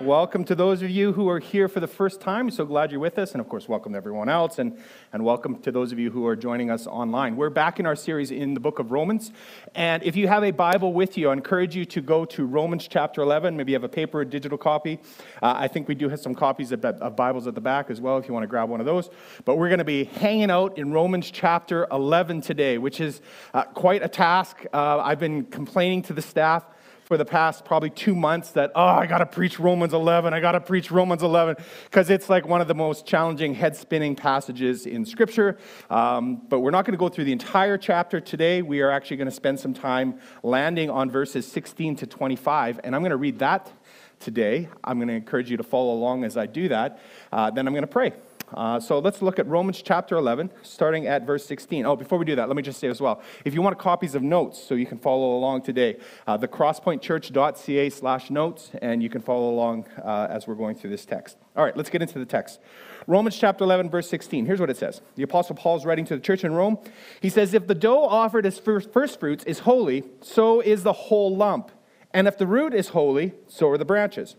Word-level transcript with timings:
Welcome 0.00 0.44
to 0.44 0.54
those 0.54 0.80
of 0.80 0.88
you 0.88 1.12
who 1.12 1.28
are 1.28 1.40
here 1.40 1.68
for 1.68 1.78
the 1.78 1.86
first 1.86 2.22
time. 2.22 2.50
So 2.50 2.64
glad 2.64 2.90
you're 2.90 2.98
with 2.98 3.18
us. 3.18 3.32
And 3.32 3.40
of 3.42 3.50
course, 3.50 3.68
welcome 3.68 3.92
to 3.92 3.98
everyone 3.98 4.30
else. 4.30 4.58
And, 4.58 4.78
and 5.12 5.22
welcome 5.26 5.60
to 5.60 5.70
those 5.70 5.92
of 5.92 5.98
you 5.98 6.10
who 6.10 6.26
are 6.26 6.34
joining 6.34 6.70
us 6.70 6.86
online. 6.86 7.36
We're 7.36 7.50
back 7.50 7.78
in 7.78 7.84
our 7.84 7.94
series 7.94 8.30
in 8.30 8.54
the 8.54 8.60
book 8.60 8.78
of 8.78 8.92
Romans. 8.92 9.30
And 9.74 10.02
if 10.02 10.16
you 10.16 10.26
have 10.26 10.42
a 10.42 10.52
Bible 10.52 10.94
with 10.94 11.18
you, 11.18 11.28
I 11.28 11.34
encourage 11.34 11.76
you 11.76 11.84
to 11.84 12.00
go 12.00 12.24
to 12.24 12.46
Romans 12.46 12.88
chapter 12.88 13.20
11. 13.20 13.58
Maybe 13.58 13.72
you 13.72 13.76
have 13.76 13.84
a 13.84 13.90
paper 13.90 14.20
or 14.20 14.24
digital 14.24 14.56
copy. 14.56 15.00
Uh, 15.42 15.52
I 15.58 15.68
think 15.68 15.86
we 15.86 15.94
do 15.94 16.08
have 16.08 16.20
some 16.20 16.34
copies 16.34 16.72
of, 16.72 16.82
of 16.82 17.14
Bibles 17.14 17.46
at 17.46 17.54
the 17.54 17.60
back 17.60 17.90
as 17.90 18.00
well 18.00 18.16
if 18.16 18.26
you 18.26 18.32
want 18.32 18.44
to 18.44 18.48
grab 18.48 18.70
one 18.70 18.80
of 18.80 18.86
those. 18.86 19.10
But 19.44 19.58
we're 19.58 19.68
going 19.68 19.80
to 19.80 19.84
be 19.84 20.04
hanging 20.04 20.50
out 20.50 20.78
in 20.78 20.92
Romans 20.94 21.30
chapter 21.30 21.86
11 21.92 22.40
today, 22.40 22.78
which 22.78 23.02
is 23.02 23.20
uh, 23.52 23.64
quite 23.64 24.02
a 24.02 24.08
task. 24.08 24.64
Uh, 24.72 25.00
I've 25.00 25.20
been 25.20 25.44
complaining 25.44 26.00
to 26.04 26.14
the 26.14 26.22
staff 26.22 26.64
for 27.10 27.16
the 27.16 27.24
past 27.24 27.64
probably 27.64 27.90
two 27.90 28.14
months 28.14 28.52
that, 28.52 28.70
oh, 28.76 28.84
I 28.84 29.06
got 29.06 29.18
to 29.18 29.26
preach 29.26 29.58
Romans 29.58 29.94
11. 29.94 30.32
I 30.32 30.38
got 30.38 30.52
to 30.52 30.60
preach 30.60 30.92
Romans 30.92 31.24
11 31.24 31.56
because 31.86 32.08
it's 32.08 32.30
like 32.30 32.46
one 32.46 32.60
of 32.60 32.68
the 32.68 32.74
most 32.76 33.04
challenging, 33.04 33.52
head 33.52 33.74
spinning 33.74 34.14
passages 34.14 34.86
in 34.86 35.04
Scripture. 35.04 35.58
Um, 35.90 36.40
but 36.48 36.60
we're 36.60 36.70
not 36.70 36.84
going 36.84 36.92
to 36.92 36.98
go 36.98 37.08
through 37.08 37.24
the 37.24 37.32
entire 37.32 37.76
chapter 37.78 38.20
today. 38.20 38.62
We 38.62 38.80
are 38.80 38.92
actually 38.92 39.16
going 39.16 39.28
to 39.28 39.34
spend 39.34 39.58
some 39.58 39.74
time 39.74 40.20
landing 40.44 40.88
on 40.88 41.10
verses 41.10 41.50
16 41.50 41.96
to 41.96 42.06
25. 42.06 42.78
And 42.84 42.94
I'm 42.94 43.00
going 43.00 43.10
to 43.10 43.16
read 43.16 43.40
that 43.40 43.72
today. 44.20 44.68
I'm 44.84 44.98
going 44.98 45.08
to 45.08 45.14
encourage 45.14 45.50
you 45.50 45.56
to 45.56 45.64
follow 45.64 45.92
along 45.92 46.22
as 46.22 46.36
I 46.36 46.46
do 46.46 46.68
that. 46.68 47.00
Uh, 47.32 47.50
then 47.50 47.66
I'm 47.66 47.72
going 47.72 47.82
to 47.82 47.88
pray. 47.88 48.12
Uh, 48.54 48.80
so 48.80 48.98
let's 48.98 49.22
look 49.22 49.38
at 49.38 49.46
Romans 49.46 49.82
chapter 49.82 50.16
11, 50.16 50.50
starting 50.62 51.06
at 51.06 51.26
verse 51.26 51.44
16. 51.46 51.86
Oh, 51.86 51.96
before 51.96 52.18
we 52.18 52.24
do 52.24 52.36
that, 52.36 52.48
let 52.48 52.56
me 52.56 52.62
just 52.62 52.80
say 52.80 52.88
as 52.88 53.00
well 53.00 53.22
if 53.44 53.54
you 53.54 53.62
want 53.62 53.78
copies 53.78 54.14
of 54.14 54.22
notes 54.22 54.62
so 54.62 54.74
you 54.74 54.86
can 54.86 54.98
follow 54.98 55.36
along 55.36 55.62
today, 55.62 55.96
uh, 56.26 56.36
the 56.36 56.48
crosspointchurch.ca 56.48 57.90
slash 57.90 58.30
notes, 58.30 58.70
and 58.82 59.02
you 59.02 59.08
can 59.08 59.20
follow 59.20 59.50
along 59.50 59.86
uh, 60.04 60.26
as 60.30 60.46
we're 60.46 60.54
going 60.54 60.74
through 60.74 60.90
this 60.90 61.04
text. 61.04 61.36
All 61.56 61.64
right, 61.64 61.76
let's 61.76 61.90
get 61.90 62.02
into 62.02 62.18
the 62.18 62.26
text. 62.26 62.60
Romans 63.06 63.36
chapter 63.36 63.64
11, 63.64 63.90
verse 63.90 64.08
16. 64.08 64.46
Here's 64.46 64.60
what 64.60 64.70
it 64.70 64.76
says. 64.76 65.00
The 65.16 65.22
Apostle 65.22 65.56
Paul's 65.56 65.84
writing 65.84 66.04
to 66.06 66.16
the 66.16 66.22
church 66.22 66.44
in 66.44 66.52
Rome. 66.52 66.78
He 67.20 67.28
says, 67.28 67.54
If 67.54 67.66
the 67.66 67.74
dough 67.74 68.04
offered 68.04 68.46
as 68.46 68.58
first, 68.58 68.92
first 68.92 69.18
fruits 69.18 69.44
is 69.44 69.60
holy, 69.60 70.04
so 70.20 70.60
is 70.60 70.82
the 70.82 70.92
whole 70.92 71.34
lump. 71.34 71.70
And 72.12 72.26
if 72.26 72.38
the 72.38 72.46
root 72.46 72.74
is 72.74 72.88
holy, 72.88 73.32
so 73.48 73.68
are 73.70 73.78
the 73.78 73.84
branches. 73.84 74.36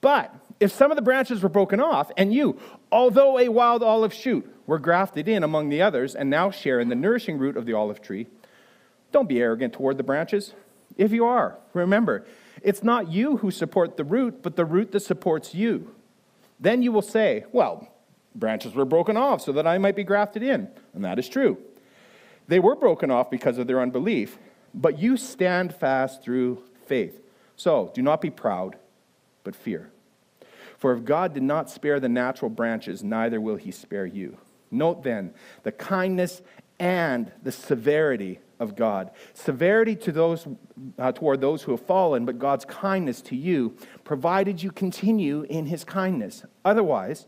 But 0.00 0.34
if 0.60 0.72
some 0.72 0.90
of 0.90 0.96
the 0.96 1.02
branches 1.02 1.42
were 1.42 1.48
broken 1.48 1.80
off, 1.80 2.10
and 2.16 2.32
you, 2.32 2.58
although 2.90 3.38
a 3.38 3.48
wild 3.48 3.82
olive 3.82 4.12
shoot, 4.12 4.52
were 4.66 4.78
grafted 4.78 5.28
in 5.28 5.42
among 5.42 5.68
the 5.68 5.82
others, 5.82 6.14
and 6.14 6.28
now 6.28 6.50
share 6.50 6.80
in 6.80 6.88
the 6.88 6.94
nourishing 6.94 7.38
root 7.38 7.56
of 7.56 7.66
the 7.66 7.72
olive 7.72 8.02
tree, 8.02 8.26
don't 9.12 9.28
be 9.28 9.40
arrogant 9.40 9.72
toward 9.72 9.96
the 9.96 10.02
branches. 10.02 10.52
If 10.96 11.12
you 11.12 11.24
are, 11.24 11.58
remember, 11.72 12.26
it's 12.62 12.82
not 12.82 13.12
you 13.12 13.36
who 13.38 13.50
support 13.50 13.96
the 13.96 14.04
root, 14.04 14.42
but 14.42 14.56
the 14.56 14.64
root 14.64 14.92
that 14.92 15.00
supports 15.00 15.54
you. 15.54 15.94
Then 16.58 16.82
you 16.82 16.90
will 16.90 17.02
say, 17.02 17.44
Well, 17.52 17.88
branches 18.34 18.74
were 18.74 18.84
broken 18.84 19.16
off 19.16 19.42
so 19.42 19.52
that 19.52 19.66
I 19.66 19.78
might 19.78 19.96
be 19.96 20.04
grafted 20.04 20.42
in. 20.42 20.68
And 20.94 21.04
that 21.04 21.18
is 21.18 21.28
true. 21.28 21.58
They 22.48 22.60
were 22.60 22.76
broken 22.76 23.10
off 23.10 23.30
because 23.30 23.58
of 23.58 23.66
their 23.66 23.80
unbelief, 23.80 24.38
but 24.74 24.98
you 24.98 25.16
stand 25.16 25.74
fast 25.74 26.22
through 26.22 26.62
faith. 26.86 27.20
So 27.56 27.90
do 27.94 28.02
not 28.02 28.20
be 28.20 28.30
proud, 28.30 28.76
but 29.44 29.56
fear. 29.56 29.90
For 30.76 30.92
if 30.92 31.04
God 31.04 31.34
did 31.34 31.42
not 31.42 31.70
spare 31.70 32.00
the 32.00 32.08
natural 32.08 32.50
branches, 32.50 33.02
neither 33.02 33.40
will 33.40 33.56
he 33.56 33.70
spare 33.70 34.06
you. 34.06 34.38
Note 34.70 35.02
then 35.02 35.32
the 35.62 35.72
kindness 35.72 36.42
and 36.78 37.32
the 37.42 37.52
severity 37.52 38.40
of 38.58 38.76
God. 38.76 39.10
Severity 39.34 39.96
to 39.96 40.12
those, 40.12 40.46
uh, 40.98 41.12
toward 41.12 41.40
those 41.40 41.62
who 41.62 41.72
have 41.72 41.80
fallen, 41.80 42.24
but 42.24 42.38
God's 42.38 42.64
kindness 42.64 43.20
to 43.22 43.36
you, 43.36 43.76
provided 44.04 44.62
you 44.62 44.70
continue 44.70 45.42
in 45.42 45.66
his 45.66 45.84
kindness. 45.84 46.44
Otherwise, 46.64 47.26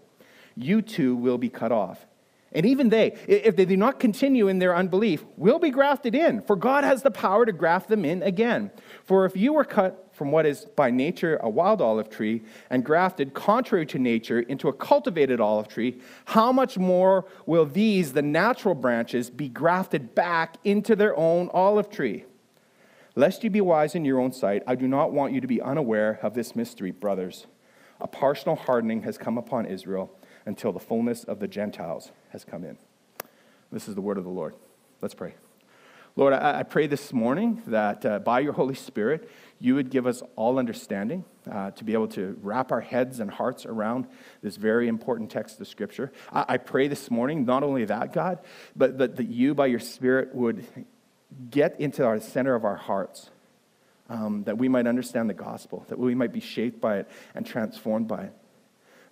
you 0.55 0.83
too 0.83 1.17
will 1.17 1.39
be 1.39 1.49
cut 1.49 1.73
off. 1.73 2.07
And 2.53 2.65
even 2.65 2.89
they, 2.89 3.13
if 3.27 3.57
they 3.57 3.67
do 3.67 3.77
not 3.77 4.01
continue 4.01 4.49
in 4.49 4.59
their 4.59 4.75
unbelief, 4.75 5.23
will 5.37 5.59
be 5.59 5.71
grafted 5.71 6.15
in, 6.15 6.41
for 6.43 6.57
God 6.57 6.83
has 6.83 7.03
the 7.03 7.11
power 7.11 7.45
to 7.45 7.53
graft 7.53 7.89
them 7.89 8.07
in 8.07 8.23
again. 8.23 8.71
For 9.05 9.27
if 9.27 9.37
you 9.37 9.53
were 9.53 9.65
cut 9.65 10.08
from 10.19 10.33
what 10.33 10.45
is 10.45 10.65
by 10.75 10.91
nature 10.91 11.39
a 11.43 11.49
wild 11.49 11.81
olive 11.81 12.11
tree 12.11 12.43
and 12.71 12.85
grafted 12.85 13.33
contrary 13.33 13.87
to 13.87 14.01
nature 14.01 14.41
into 14.41 14.69
a 14.69 14.73
cultivated 14.73 15.41
olive 15.41 15.69
tree, 15.69 16.01
how 16.27 16.51
much 16.51 16.77
more 16.77 17.25
will 17.47 17.65
these, 17.65 18.13
the 18.13 18.21
natural 18.21 18.75
branches, 18.75 19.31
be 19.31 19.49
grafted 19.49 20.17
back 20.17 20.57
into 20.65 20.97
their 20.97 21.17
own 21.17 21.49
olive 21.55 21.89
tree? 21.89 22.25
Lest 23.15 23.45
you 23.45 23.51
be 23.51 23.61
wise 23.61 23.95
in 23.95 24.05
your 24.05 24.19
own 24.19 24.33
sight, 24.33 24.65
I 24.67 24.75
do 24.75 24.89
not 24.89 25.13
want 25.13 25.33
you 25.33 25.41
to 25.41 25.47
be 25.47 25.63
unaware 25.63 26.19
of 26.23 26.35
this 26.35 26.57
mystery, 26.57 26.91
brothers. 26.91 27.47
A 28.01 28.09
partial 28.09 28.57
hardening 28.57 29.03
has 29.03 29.19
come 29.19 29.39
upon 29.39 29.67
Israel 29.67 30.11
until 30.47 30.73
the 30.73 30.81
fullness 30.81 31.23
of 31.25 31.39
the 31.39 31.49
Gentiles 31.49 32.11
has 32.31 32.45
come 32.45 32.65
in. 32.65 32.77
This 33.71 33.87
is 33.87 33.95
the 33.95 34.01
word 34.01 34.19
of 34.19 34.25
the 34.25 34.31
Lord. 34.31 34.55
Let's 35.01 35.15
pray. 35.15 35.35
Lord, 36.19 36.33
I, 36.33 36.65
pray 36.65 36.89
this 36.89 37.13
morning 37.13 37.63
that 37.69 38.05
uh, 38.05 38.19
by 38.19 38.41
your 38.41 38.53
Holy 38.53 38.75
Spirit, 38.75 39.31
you 39.61 39.75
would 39.75 39.91
give 39.91 40.07
us 40.07 40.23
all 40.37 40.59
understanding 40.59 41.25
uh, 41.51 41.71
to 41.73 41.85
be 41.85 41.93
able 41.93 42.09
to 42.09 42.39
wrap 42.43 42.71
our 42.71 42.81
heads 42.81 43.21
and 43.21 43.31
hearts 43.31 43.67
around 43.67 44.07
this 44.43 44.57
very 44.57 44.87
important 44.89 45.31
text 45.31 45.61
of 45.61 45.67
Scripture. 45.67 46.13
I, 46.33 46.45
I 46.49 46.57
pray 46.59 46.89
this 46.89 47.11
morning, 47.11 47.45
not 47.45 47.63
only 47.63 47.85
that, 47.87 48.13
God, 48.13 48.39
but 48.77 48.99
that, 48.99 49.17
that 49.17 49.29
you, 49.29 49.55
by 49.55 49.67
your 49.67 49.81
Spirit, 49.81 50.35
would 50.35 50.65
get 51.51 51.81
into 51.81 52.05
our 52.05 52.21
center 52.21 52.55
of 52.55 52.65
our 52.65 52.77
hearts, 52.77 53.31
um, 54.09 54.45
that 54.45 54.57
we 54.57 54.69
might 54.69 54.87
understand 54.87 55.29
the 55.29 55.35
gospel, 55.35 55.85
that 55.89 55.99
we 55.99 56.15
might 56.15 56.33
be 56.33 56.41
shaped 56.41 56.81
by 56.81 56.99
it 56.99 57.09
and 57.35 57.45
transformed 57.45 58.09
by 58.09 58.25
it. 58.25 58.33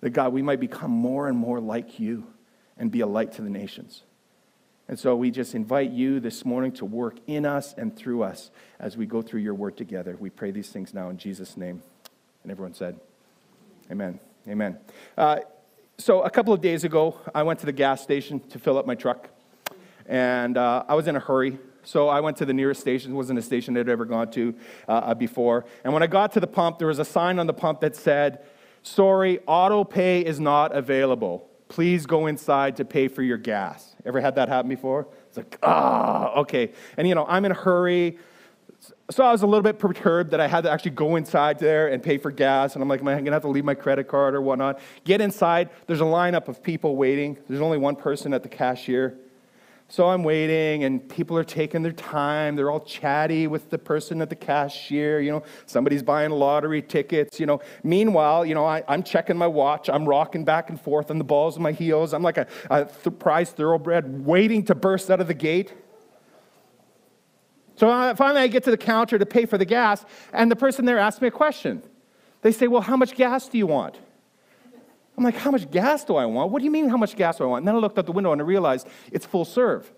That, 0.01 0.11
God, 0.11 0.31
we 0.33 0.41
might 0.41 0.59
become 0.59 0.91
more 0.91 1.27
and 1.27 1.37
more 1.37 1.59
like 1.59 1.99
you 1.99 2.25
and 2.77 2.89
be 2.91 3.01
a 3.01 3.07
light 3.07 3.33
to 3.33 3.41
the 3.41 3.49
nations. 3.49 4.03
And 4.89 4.97
so 4.97 5.15
we 5.15 5.31
just 5.31 5.53
invite 5.53 5.91
you 5.91 6.19
this 6.19 6.45
morning 6.45 6.71
to 6.73 6.85
work 6.85 7.17
in 7.27 7.45
us 7.45 7.73
and 7.77 7.95
through 7.95 8.23
us 8.23 8.51
as 8.79 8.95
we 8.95 9.05
go 9.05 9.21
through 9.21 9.41
your 9.41 9.53
word 9.53 9.75
together. 9.75 10.15
We 10.17 10.29
pray 10.29 10.51
these 10.51 10.69
things 10.69 10.93
now 10.93 11.09
in 11.09 11.17
Jesus' 11.17 11.57
name. 11.57 11.81
And 12.43 12.51
everyone 12.51 12.73
said, 12.73 12.99
Amen. 13.91 14.19
Amen. 14.47 14.77
Uh, 15.17 15.39
so 15.97 16.21
a 16.21 16.29
couple 16.29 16.53
of 16.53 16.61
days 16.61 16.83
ago, 16.83 17.19
I 17.35 17.43
went 17.43 17.59
to 17.59 17.65
the 17.65 17.71
gas 17.73 18.01
station 18.01 18.39
to 18.49 18.59
fill 18.59 18.77
up 18.77 18.85
my 18.85 18.95
truck. 18.95 19.29
And 20.05 20.57
uh, 20.57 20.85
I 20.87 20.95
was 20.95 21.07
in 21.07 21.15
a 21.17 21.19
hurry. 21.19 21.57
So 21.83 22.07
I 22.07 22.21
went 22.21 22.37
to 22.37 22.45
the 22.45 22.53
nearest 22.53 22.79
station. 22.79 23.11
It 23.11 23.15
wasn't 23.15 23.39
a 23.39 23.41
station 23.41 23.75
I'd 23.77 23.89
ever 23.89 24.05
gone 24.05 24.29
to 24.31 24.55
uh, 24.87 25.13
before. 25.15 25.65
And 25.83 25.93
when 25.93 26.03
I 26.03 26.07
got 26.07 26.31
to 26.33 26.39
the 26.39 26.47
pump, 26.47 26.79
there 26.79 26.87
was 26.87 26.99
a 26.99 27.05
sign 27.05 27.39
on 27.39 27.47
the 27.47 27.53
pump 27.53 27.81
that 27.81 27.95
said, 27.95 28.45
Sorry, 28.83 29.39
auto 29.47 29.83
pay 29.83 30.21
is 30.21 30.39
not 30.39 30.73
available. 30.73 31.46
Please 31.69 32.05
go 32.05 32.27
inside 32.27 32.77
to 32.77 32.85
pay 32.85 33.07
for 33.07 33.21
your 33.21 33.37
gas. 33.37 33.95
Ever 34.05 34.21
had 34.21 34.35
that 34.35 34.47
happen 34.47 34.69
before? 34.69 35.07
It's 35.27 35.37
like, 35.37 35.57
ah, 35.63 36.33
okay. 36.35 36.71
And 36.95 37.07
you 37.07 37.15
know, 37.15 37.25
I'm 37.27 37.45
in 37.45 37.51
a 37.51 37.55
hurry. 37.55 38.17
So 39.09 39.23
I 39.23 39.31
was 39.31 39.41
a 39.41 39.47
little 39.47 39.63
bit 39.63 39.79
perturbed 39.79 40.31
that 40.31 40.39
I 40.39 40.47
had 40.47 40.61
to 40.61 40.71
actually 40.71 40.91
go 40.91 41.15
inside 41.15 41.59
there 41.59 41.87
and 41.87 42.01
pay 42.01 42.17
for 42.17 42.31
gas. 42.31 42.75
And 42.75 42.81
I'm 42.81 42.87
like, 42.87 43.01
am 43.01 43.07
I 43.07 43.13
going 43.13 43.25
to 43.25 43.31
have 43.31 43.41
to 43.41 43.49
leave 43.49 43.65
my 43.65 43.73
credit 43.73 44.07
card 44.07 44.35
or 44.35 44.41
whatnot? 44.41 44.79
Get 45.03 45.19
inside. 45.19 45.69
There's 45.87 46.01
a 46.01 46.05
lineup 46.05 46.47
of 46.47 46.61
people 46.61 46.95
waiting. 46.95 47.37
There's 47.47 47.61
only 47.61 47.77
one 47.77 47.95
person 47.95 48.33
at 48.33 48.43
the 48.43 48.49
cashier. 48.49 49.17
So 49.89 50.09
I'm 50.09 50.21
waiting, 50.23 50.83
and 50.83 51.07
people 51.07 51.37
are 51.37 51.45
taking 51.45 51.81
their 51.81 51.93
time. 51.93 52.57
They're 52.57 52.69
all 52.69 52.81
chatty 52.81 53.47
with 53.47 53.69
the 53.69 53.77
person 53.77 54.21
at 54.21 54.29
the 54.29 54.35
cashier. 54.35 55.21
You 55.21 55.31
know, 55.31 55.43
somebody's 55.65 56.03
buying 56.03 56.31
lottery 56.31 56.81
tickets. 56.81 57.39
You 57.39 57.45
know, 57.45 57.61
meanwhile, 57.83 58.45
you 58.45 58.53
know, 58.53 58.65
I, 58.65 58.83
am 58.89 59.01
checking 59.01 59.37
my 59.37 59.47
watch. 59.47 59.89
I'm 59.89 60.05
rocking 60.05 60.43
back 60.43 60.69
and 60.69 60.79
forth 60.79 61.09
on 61.09 61.17
the 61.17 61.23
balls 61.23 61.55
of 61.55 61.61
my 61.61 61.71
heels. 61.71 62.13
I'm 62.13 62.21
like 62.21 62.37
a, 62.37 62.47
a 62.69 62.83
th- 62.85 63.17
prize 63.17 63.51
thoroughbred 63.51 64.25
waiting 64.25 64.65
to 64.65 64.75
burst 64.75 65.09
out 65.09 65.21
of 65.21 65.27
the 65.27 65.33
gate. 65.33 65.73
So 67.77 68.13
finally, 68.15 68.41
I 68.41 68.47
get 68.47 68.65
to 68.65 68.71
the 68.71 68.77
counter 68.77 69.17
to 69.17 69.25
pay 69.25 69.45
for 69.45 69.57
the 69.57 69.65
gas, 69.65 70.03
and 70.33 70.51
the 70.51 70.55
person 70.55 70.83
there 70.83 70.97
asks 70.97 71.21
me 71.21 71.29
a 71.29 71.31
question. 71.31 71.81
They 72.41 72.51
say, 72.51 72.67
Well, 72.67 72.81
how 72.81 72.97
much 72.97 73.15
gas 73.15 73.47
do 73.47 73.57
you 73.57 73.67
want? 73.67 73.99
I'm 75.17 75.23
like, 75.23 75.35
how 75.35 75.49
much 75.49 75.69
gas 75.71 76.03
do 76.03 76.15
I 76.15 76.25
want? 76.25 76.51
What 76.51 76.59
do 76.59 76.65
you 76.65 76.71
mean, 76.71 76.89
how 76.89 76.97
much 76.97 77.15
gas 77.15 77.37
do 77.37 77.43
I 77.43 77.47
want? 77.47 77.61
And 77.61 77.67
then 77.67 77.75
I 77.75 77.79
looked 77.79 77.97
out 77.97 78.05
the 78.05 78.11
window 78.11 78.31
and 78.31 78.41
I 78.41 78.45
realized 78.45 78.87
it's 79.11 79.25
full 79.25 79.45
serve. 79.45 79.91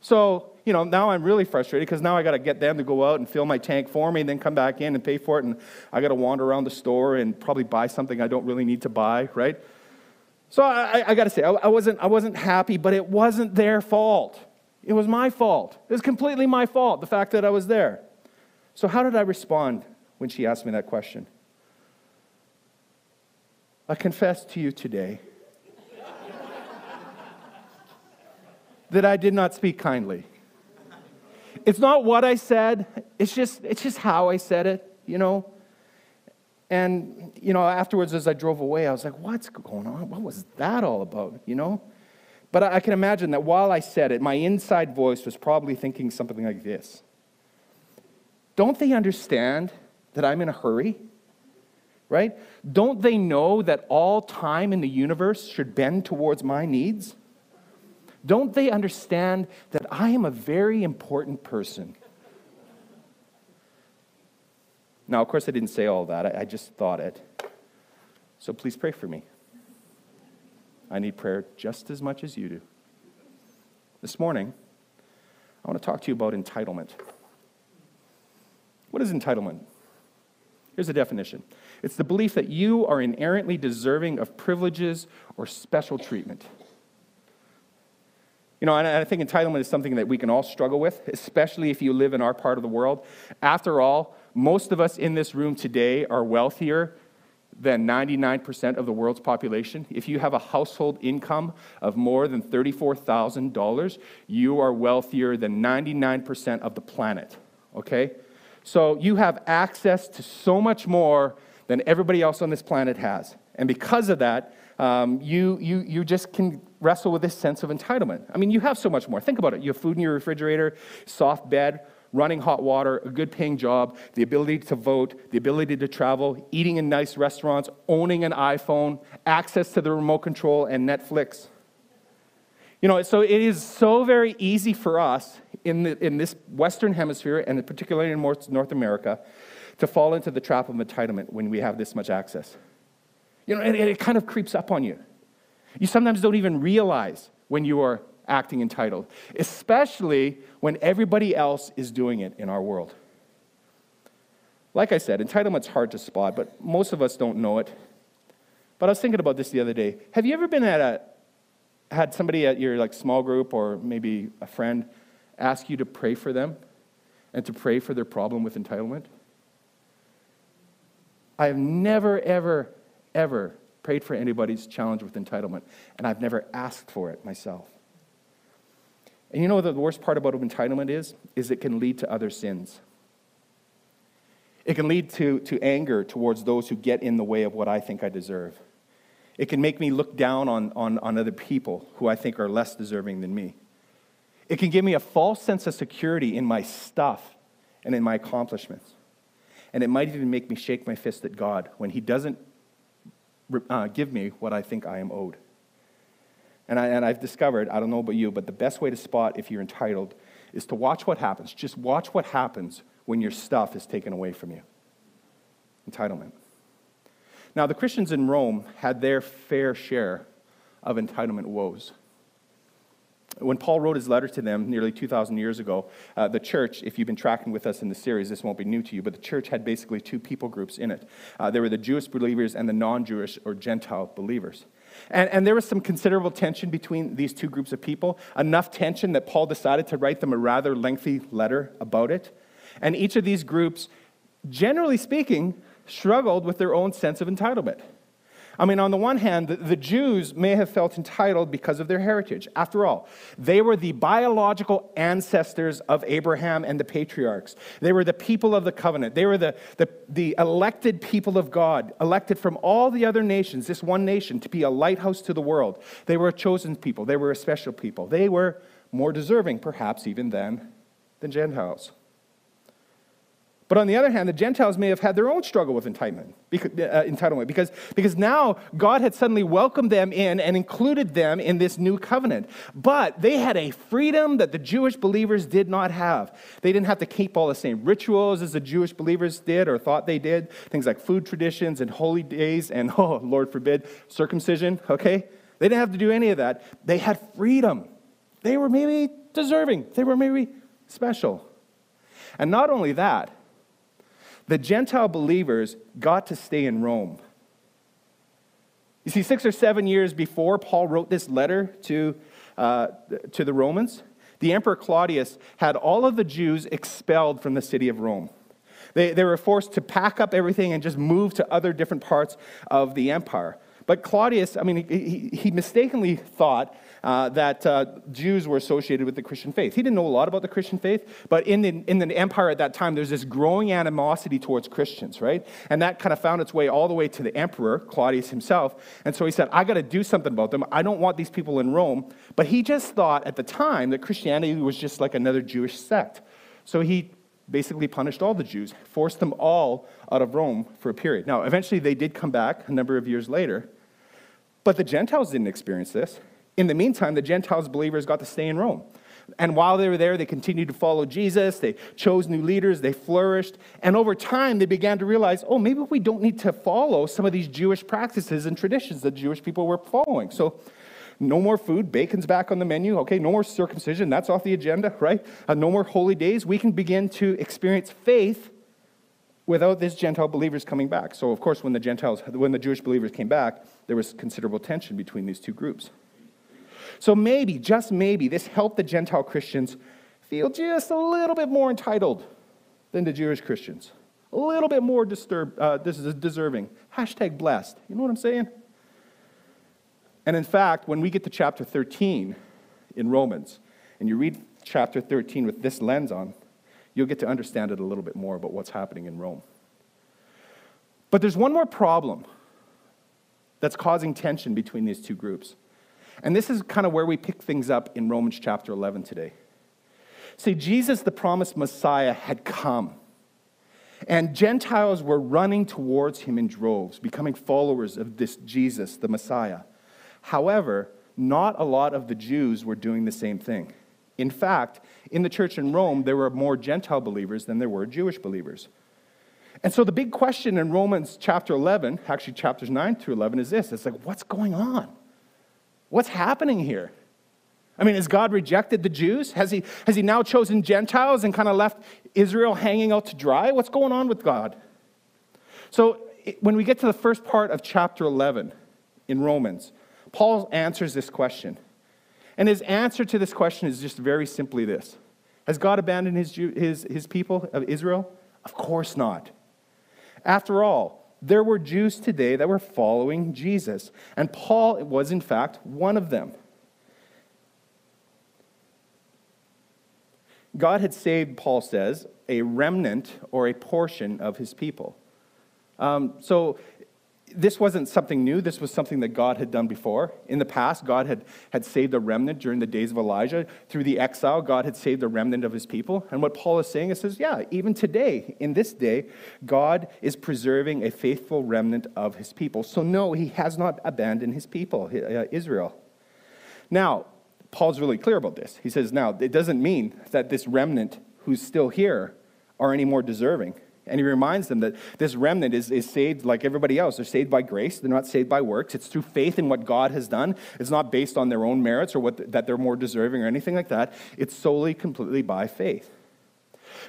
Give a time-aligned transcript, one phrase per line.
[0.00, 2.84] So, you know, now I'm really frustrated because now I got to get them to
[2.84, 5.16] go out and fill my tank for me and then come back in and pay
[5.16, 5.44] for it.
[5.44, 5.56] And
[5.92, 8.82] I got to wander around the store and probably buy something I don't really need
[8.82, 9.58] to buy, right?
[10.50, 13.54] So I, I got to say, I, I, wasn't, I wasn't happy, but it wasn't
[13.54, 14.38] their fault.
[14.84, 15.76] It was my fault.
[15.88, 18.00] It was completely my fault, the fact that I was there.
[18.74, 19.82] So, how did I respond
[20.18, 21.26] when she asked me that question?
[23.88, 25.20] I confess to you today
[28.90, 30.24] that I did not speak kindly.
[31.64, 32.86] It's not what I said,
[33.18, 35.50] it's just, it's just how I said it, you know?
[36.68, 40.10] And, you know, afterwards, as I drove away, I was like, what's going on?
[40.10, 41.80] What was that all about, you know?
[42.50, 46.10] But I can imagine that while I said it, my inside voice was probably thinking
[46.10, 47.02] something like this
[48.56, 49.72] Don't they understand
[50.14, 50.96] that I'm in a hurry?
[52.08, 52.36] Right?
[52.70, 57.14] Don't they know that all time in the universe should bend towards my needs?
[58.24, 61.94] Don't they understand that I am a very important person?
[65.06, 67.20] Now, of course, I didn't say all that, I, just thought it.
[68.40, 69.22] So please pray for me.
[70.90, 72.60] I need prayer just as much as you do.
[74.02, 74.52] This morning,
[75.64, 76.90] I want to talk to you about entitlement.
[78.90, 79.60] What is entitlement?
[80.74, 81.42] Here's the definition
[81.86, 85.06] it's the belief that you are inherently deserving of privileges
[85.36, 86.44] or special treatment.
[88.60, 91.70] You know, and I think entitlement is something that we can all struggle with, especially
[91.70, 93.06] if you live in our part of the world.
[93.40, 96.96] After all, most of us in this room today are wealthier
[97.56, 99.86] than 99% of the world's population.
[99.88, 106.62] If you have a household income of more than $34,000, you are wealthier than 99%
[106.62, 107.36] of the planet,
[107.76, 108.10] okay?
[108.64, 111.36] So you have access to so much more
[111.66, 113.36] than everybody else on this planet has.
[113.56, 117.70] And because of that, um, you, you, you just can wrestle with this sense of
[117.70, 118.22] entitlement.
[118.34, 119.20] I mean, you have so much more.
[119.20, 119.62] Think about it.
[119.62, 120.76] You have food in your refrigerator,
[121.06, 121.80] soft bed,
[122.12, 126.46] running hot water, a good paying job, the ability to vote, the ability to travel,
[126.52, 131.48] eating in nice restaurants, owning an iPhone, access to the remote control and Netflix.
[132.80, 136.92] You know, so it is so very easy for us in, the, in this Western
[136.92, 139.18] hemisphere, and particularly in North America,
[139.78, 142.56] to fall into the trap of entitlement when we have this much access.
[143.46, 144.98] You know, it, it kind of creeps up on you.
[145.78, 149.06] You sometimes don't even realize when you are acting entitled,
[149.38, 152.94] especially when everybody else is doing it in our world.
[154.74, 157.72] Like I said, entitlement's hard to spot, but most of us don't know it.
[158.78, 159.96] But I was thinking about this the other day.
[160.12, 161.00] Have you ever been at a
[161.90, 164.86] had somebody at your like small group or maybe a friend
[165.38, 166.56] ask you to pray for them
[167.32, 169.04] and to pray for their problem with entitlement?
[171.38, 172.70] I have never, ever,
[173.14, 175.62] ever prayed for anybody's challenge with entitlement,
[175.98, 177.66] and I've never asked for it myself.
[179.30, 181.14] And you know what the worst part about entitlement is?
[181.34, 182.80] Is it can lead to other sins.
[184.64, 187.68] It can lead to, to anger towards those who get in the way of what
[187.68, 188.58] I think I deserve.
[189.38, 192.48] It can make me look down on, on, on other people who I think are
[192.48, 193.54] less deserving than me.
[194.48, 197.36] It can give me a false sense of security in my stuff
[197.84, 198.95] and in my accomplishments.
[199.72, 202.38] And it might even make me shake my fist at God when He doesn't
[203.70, 205.36] uh, give me what I think I am owed.
[206.68, 208.96] And, I, and I've discovered, I don't know about you, but the best way to
[208.96, 210.14] spot if you're entitled
[210.52, 211.52] is to watch what happens.
[211.52, 214.62] Just watch what happens when your stuff is taken away from you.
[215.88, 216.32] Entitlement.
[217.54, 220.26] Now, the Christians in Rome had their fair share
[220.82, 221.92] of entitlement woes.
[223.38, 226.98] When Paul wrote his letter to them nearly 2,000 years ago, uh, the church, if
[226.98, 229.12] you've been tracking with us in the series, this won't be new to you, but
[229.12, 231.06] the church had basically two people groups in it.
[231.38, 234.64] Uh, there were the Jewish believers and the non Jewish or Gentile believers.
[235.10, 239.12] And, and there was some considerable tension between these two groups of people, enough tension
[239.12, 242.34] that Paul decided to write them a rather lengthy letter about it.
[242.80, 243.88] And each of these groups,
[244.48, 247.80] generally speaking, struggled with their own sense of entitlement.
[248.58, 251.98] I mean, on the one hand, the, Jews may have felt entitled because of their
[251.98, 252.48] heritage.
[252.56, 257.54] After all, they were the biological ancestors of Abraham and the patriarchs.
[257.80, 259.14] They were the people of the covenant.
[259.14, 263.66] They were the, the, the elected people of God, elected from all the other nations,
[263.66, 265.82] this one nation, to be a lighthouse to the world.
[266.06, 267.04] They were a chosen people.
[267.04, 268.06] They were a special people.
[268.06, 270.72] They were more deserving, perhaps, even than,
[271.20, 271.92] than Gentiles.
[273.68, 276.34] But on the other hand, the Gentiles may have had their own struggle with entitlement,
[276.52, 281.58] uh, entitlement because, because now God had suddenly welcomed them in and included them in
[281.58, 282.48] this new covenant.
[282.76, 286.38] But they had a freedom that the Jewish believers did not have.
[286.62, 289.78] They didn't have to keep all the same rituals as the Jewish believers did or
[289.78, 294.78] thought they did, things like food traditions and holy days and, oh, Lord forbid, circumcision,
[294.88, 295.26] okay?
[295.58, 296.62] They didn't have to do any of that.
[296.84, 297.88] They had freedom.
[298.42, 300.50] They were maybe deserving, they were maybe
[300.86, 301.44] special.
[302.38, 303.30] And not only that,
[304.46, 307.18] the Gentile believers got to stay in Rome.
[309.04, 312.16] You see, six or seven years before Paul wrote this letter to,
[312.58, 312.88] uh,
[313.32, 314.02] to the Romans,
[314.40, 318.30] the Emperor Claudius had all of the Jews expelled from the city of Rome.
[318.94, 322.36] They, they were forced to pack up everything and just move to other different parts
[322.68, 323.58] of the empire.
[323.86, 329.14] But Claudius, I mean, he, he mistakenly thought uh, that uh, Jews were associated with
[329.14, 329.76] the Christian faith.
[329.76, 332.50] He didn't know a lot about the Christian faith, but in the, in the empire
[332.50, 335.46] at that time, there's this growing animosity towards Christians, right?
[335.70, 338.74] And that kind of found its way all the way to the emperor, Claudius himself.
[339.04, 340.64] And so he said, I got to do something about them.
[340.72, 342.12] I don't want these people in Rome.
[342.34, 346.22] But he just thought at the time that Christianity was just like another Jewish sect.
[346.64, 347.12] So he
[347.48, 351.28] basically punished all the Jews, forced them all out of Rome for a period.
[351.28, 353.70] Now, eventually they did come back a number of years later,
[354.66, 356.18] but the Gentiles didn't experience this.
[356.56, 358.82] In the meantime, the Gentiles believers got to stay in Rome.
[359.38, 361.60] And while they were there, they continued to follow Jesus.
[361.60, 362.80] They chose new leaders.
[362.80, 363.58] They flourished.
[363.80, 367.24] And over time, they began to realize oh, maybe we don't need to follow some
[367.24, 370.32] of these Jewish practices and traditions that Jewish people were following.
[370.32, 370.58] So,
[371.20, 371.92] no more food.
[371.92, 372.98] Bacon's back on the menu.
[372.98, 374.10] Okay, no more circumcision.
[374.10, 375.24] That's off the agenda, right?
[375.46, 376.44] Uh, no more holy days.
[376.44, 378.50] We can begin to experience faith
[379.46, 381.14] without these Gentile believers coming back.
[381.14, 384.58] So, of course, when the Gentiles, when the Jewish believers came back, there was considerable
[384.58, 385.90] tension between these two groups.
[386.98, 389.76] So maybe, just maybe, this helped the Gentile Christians
[390.28, 392.24] feel just a little bit more entitled
[392.92, 393.92] than the Jewish Christians.
[394.32, 396.68] A little bit more disturb, uh, this is deserving.
[396.96, 397.78] Hashtag blessed.
[397.88, 398.48] You know what I'm saying?
[400.24, 402.34] And in fact, when we get to chapter 13
[402.96, 403.60] in Romans,
[404.00, 406.34] and you read chapter 13 with this lens on,
[406.94, 409.42] you'll get to understand it a little bit more about what's happening in Rome.
[411.10, 412.24] But there's one more problem
[413.60, 415.56] that's causing tension between these two groups.
[416.22, 419.32] And this is kind of where we pick things up in Romans chapter 11 today.
[420.36, 422.94] See, Jesus, the promised Messiah, had come.
[424.08, 429.60] And Gentiles were running towards him in droves, becoming followers of this Jesus, the Messiah.
[430.22, 433.72] However, not a lot of the Jews were doing the same thing.
[434.18, 437.86] In fact, in the church in Rome, there were more Gentile believers than there were
[437.86, 438.68] Jewish believers.
[439.62, 443.50] And so the big question in Romans chapter 11, actually chapters 9 through 11, is
[443.50, 444.88] this it's like, what's going on?
[445.88, 446.92] What's happening here?
[447.78, 449.32] I mean, has God rejected the Jews?
[449.32, 451.82] Has he, has he now chosen Gentiles and kind of left
[452.14, 453.52] Israel hanging out to dry?
[453.52, 454.56] What's going on with God?
[455.70, 456.00] So,
[456.40, 458.52] when we get to the first part of chapter 11
[459.06, 459.72] in Romans,
[460.10, 461.58] Paul answers this question.
[462.36, 464.96] And his answer to this question is just very simply this
[465.46, 468.10] Has God abandoned his, his, his people of Israel?
[468.44, 469.30] Of course not.
[470.26, 475.64] After all, there were Jews today that were following Jesus, and Paul was, in fact,
[475.64, 476.32] one of them.
[480.56, 484.96] God had saved, Paul says, a remnant or a portion of his people.
[485.78, 486.58] Um, so
[487.36, 488.40] this wasn't something new.
[488.40, 490.12] This was something that God had done before.
[490.26, 493.46] In the past, God had, had saved a remnant during the days of Elijah.
[493.68, 496.06] Through the exile, God had saved a remnant of his people.
[496.10, 499.06] And what Paul is saying is, says, yeah, even today, in this day,
[499.44, 502.62] God is preserving a faithful remnant of his people.
[502.62, 505.76] So, no, he has not abandoned his people, uh, Israel.
[506.70, 507.06] Now,
[507.50, 508.58] Paul's really clear about this.
[508.62, 512.14] He says, now, it doesn't mean that this remnant who's still here
[512.58, 513.54] are any more deserving.
[513.86, 516.96] And he reminds them that this remnant is, is saved like everybody else.
[516.96, 517.78] They're saved by grace.
[517.78, 518.74] They're not saved by works.
[518.74, 520.34] It's through faith in what God has done.
[520.58, 523.54] It's not based on their own merits or what, that they're more deserving or anything
[523.54, 523.92] like that.
[524.16, 525.90] It's solely, completely by faith.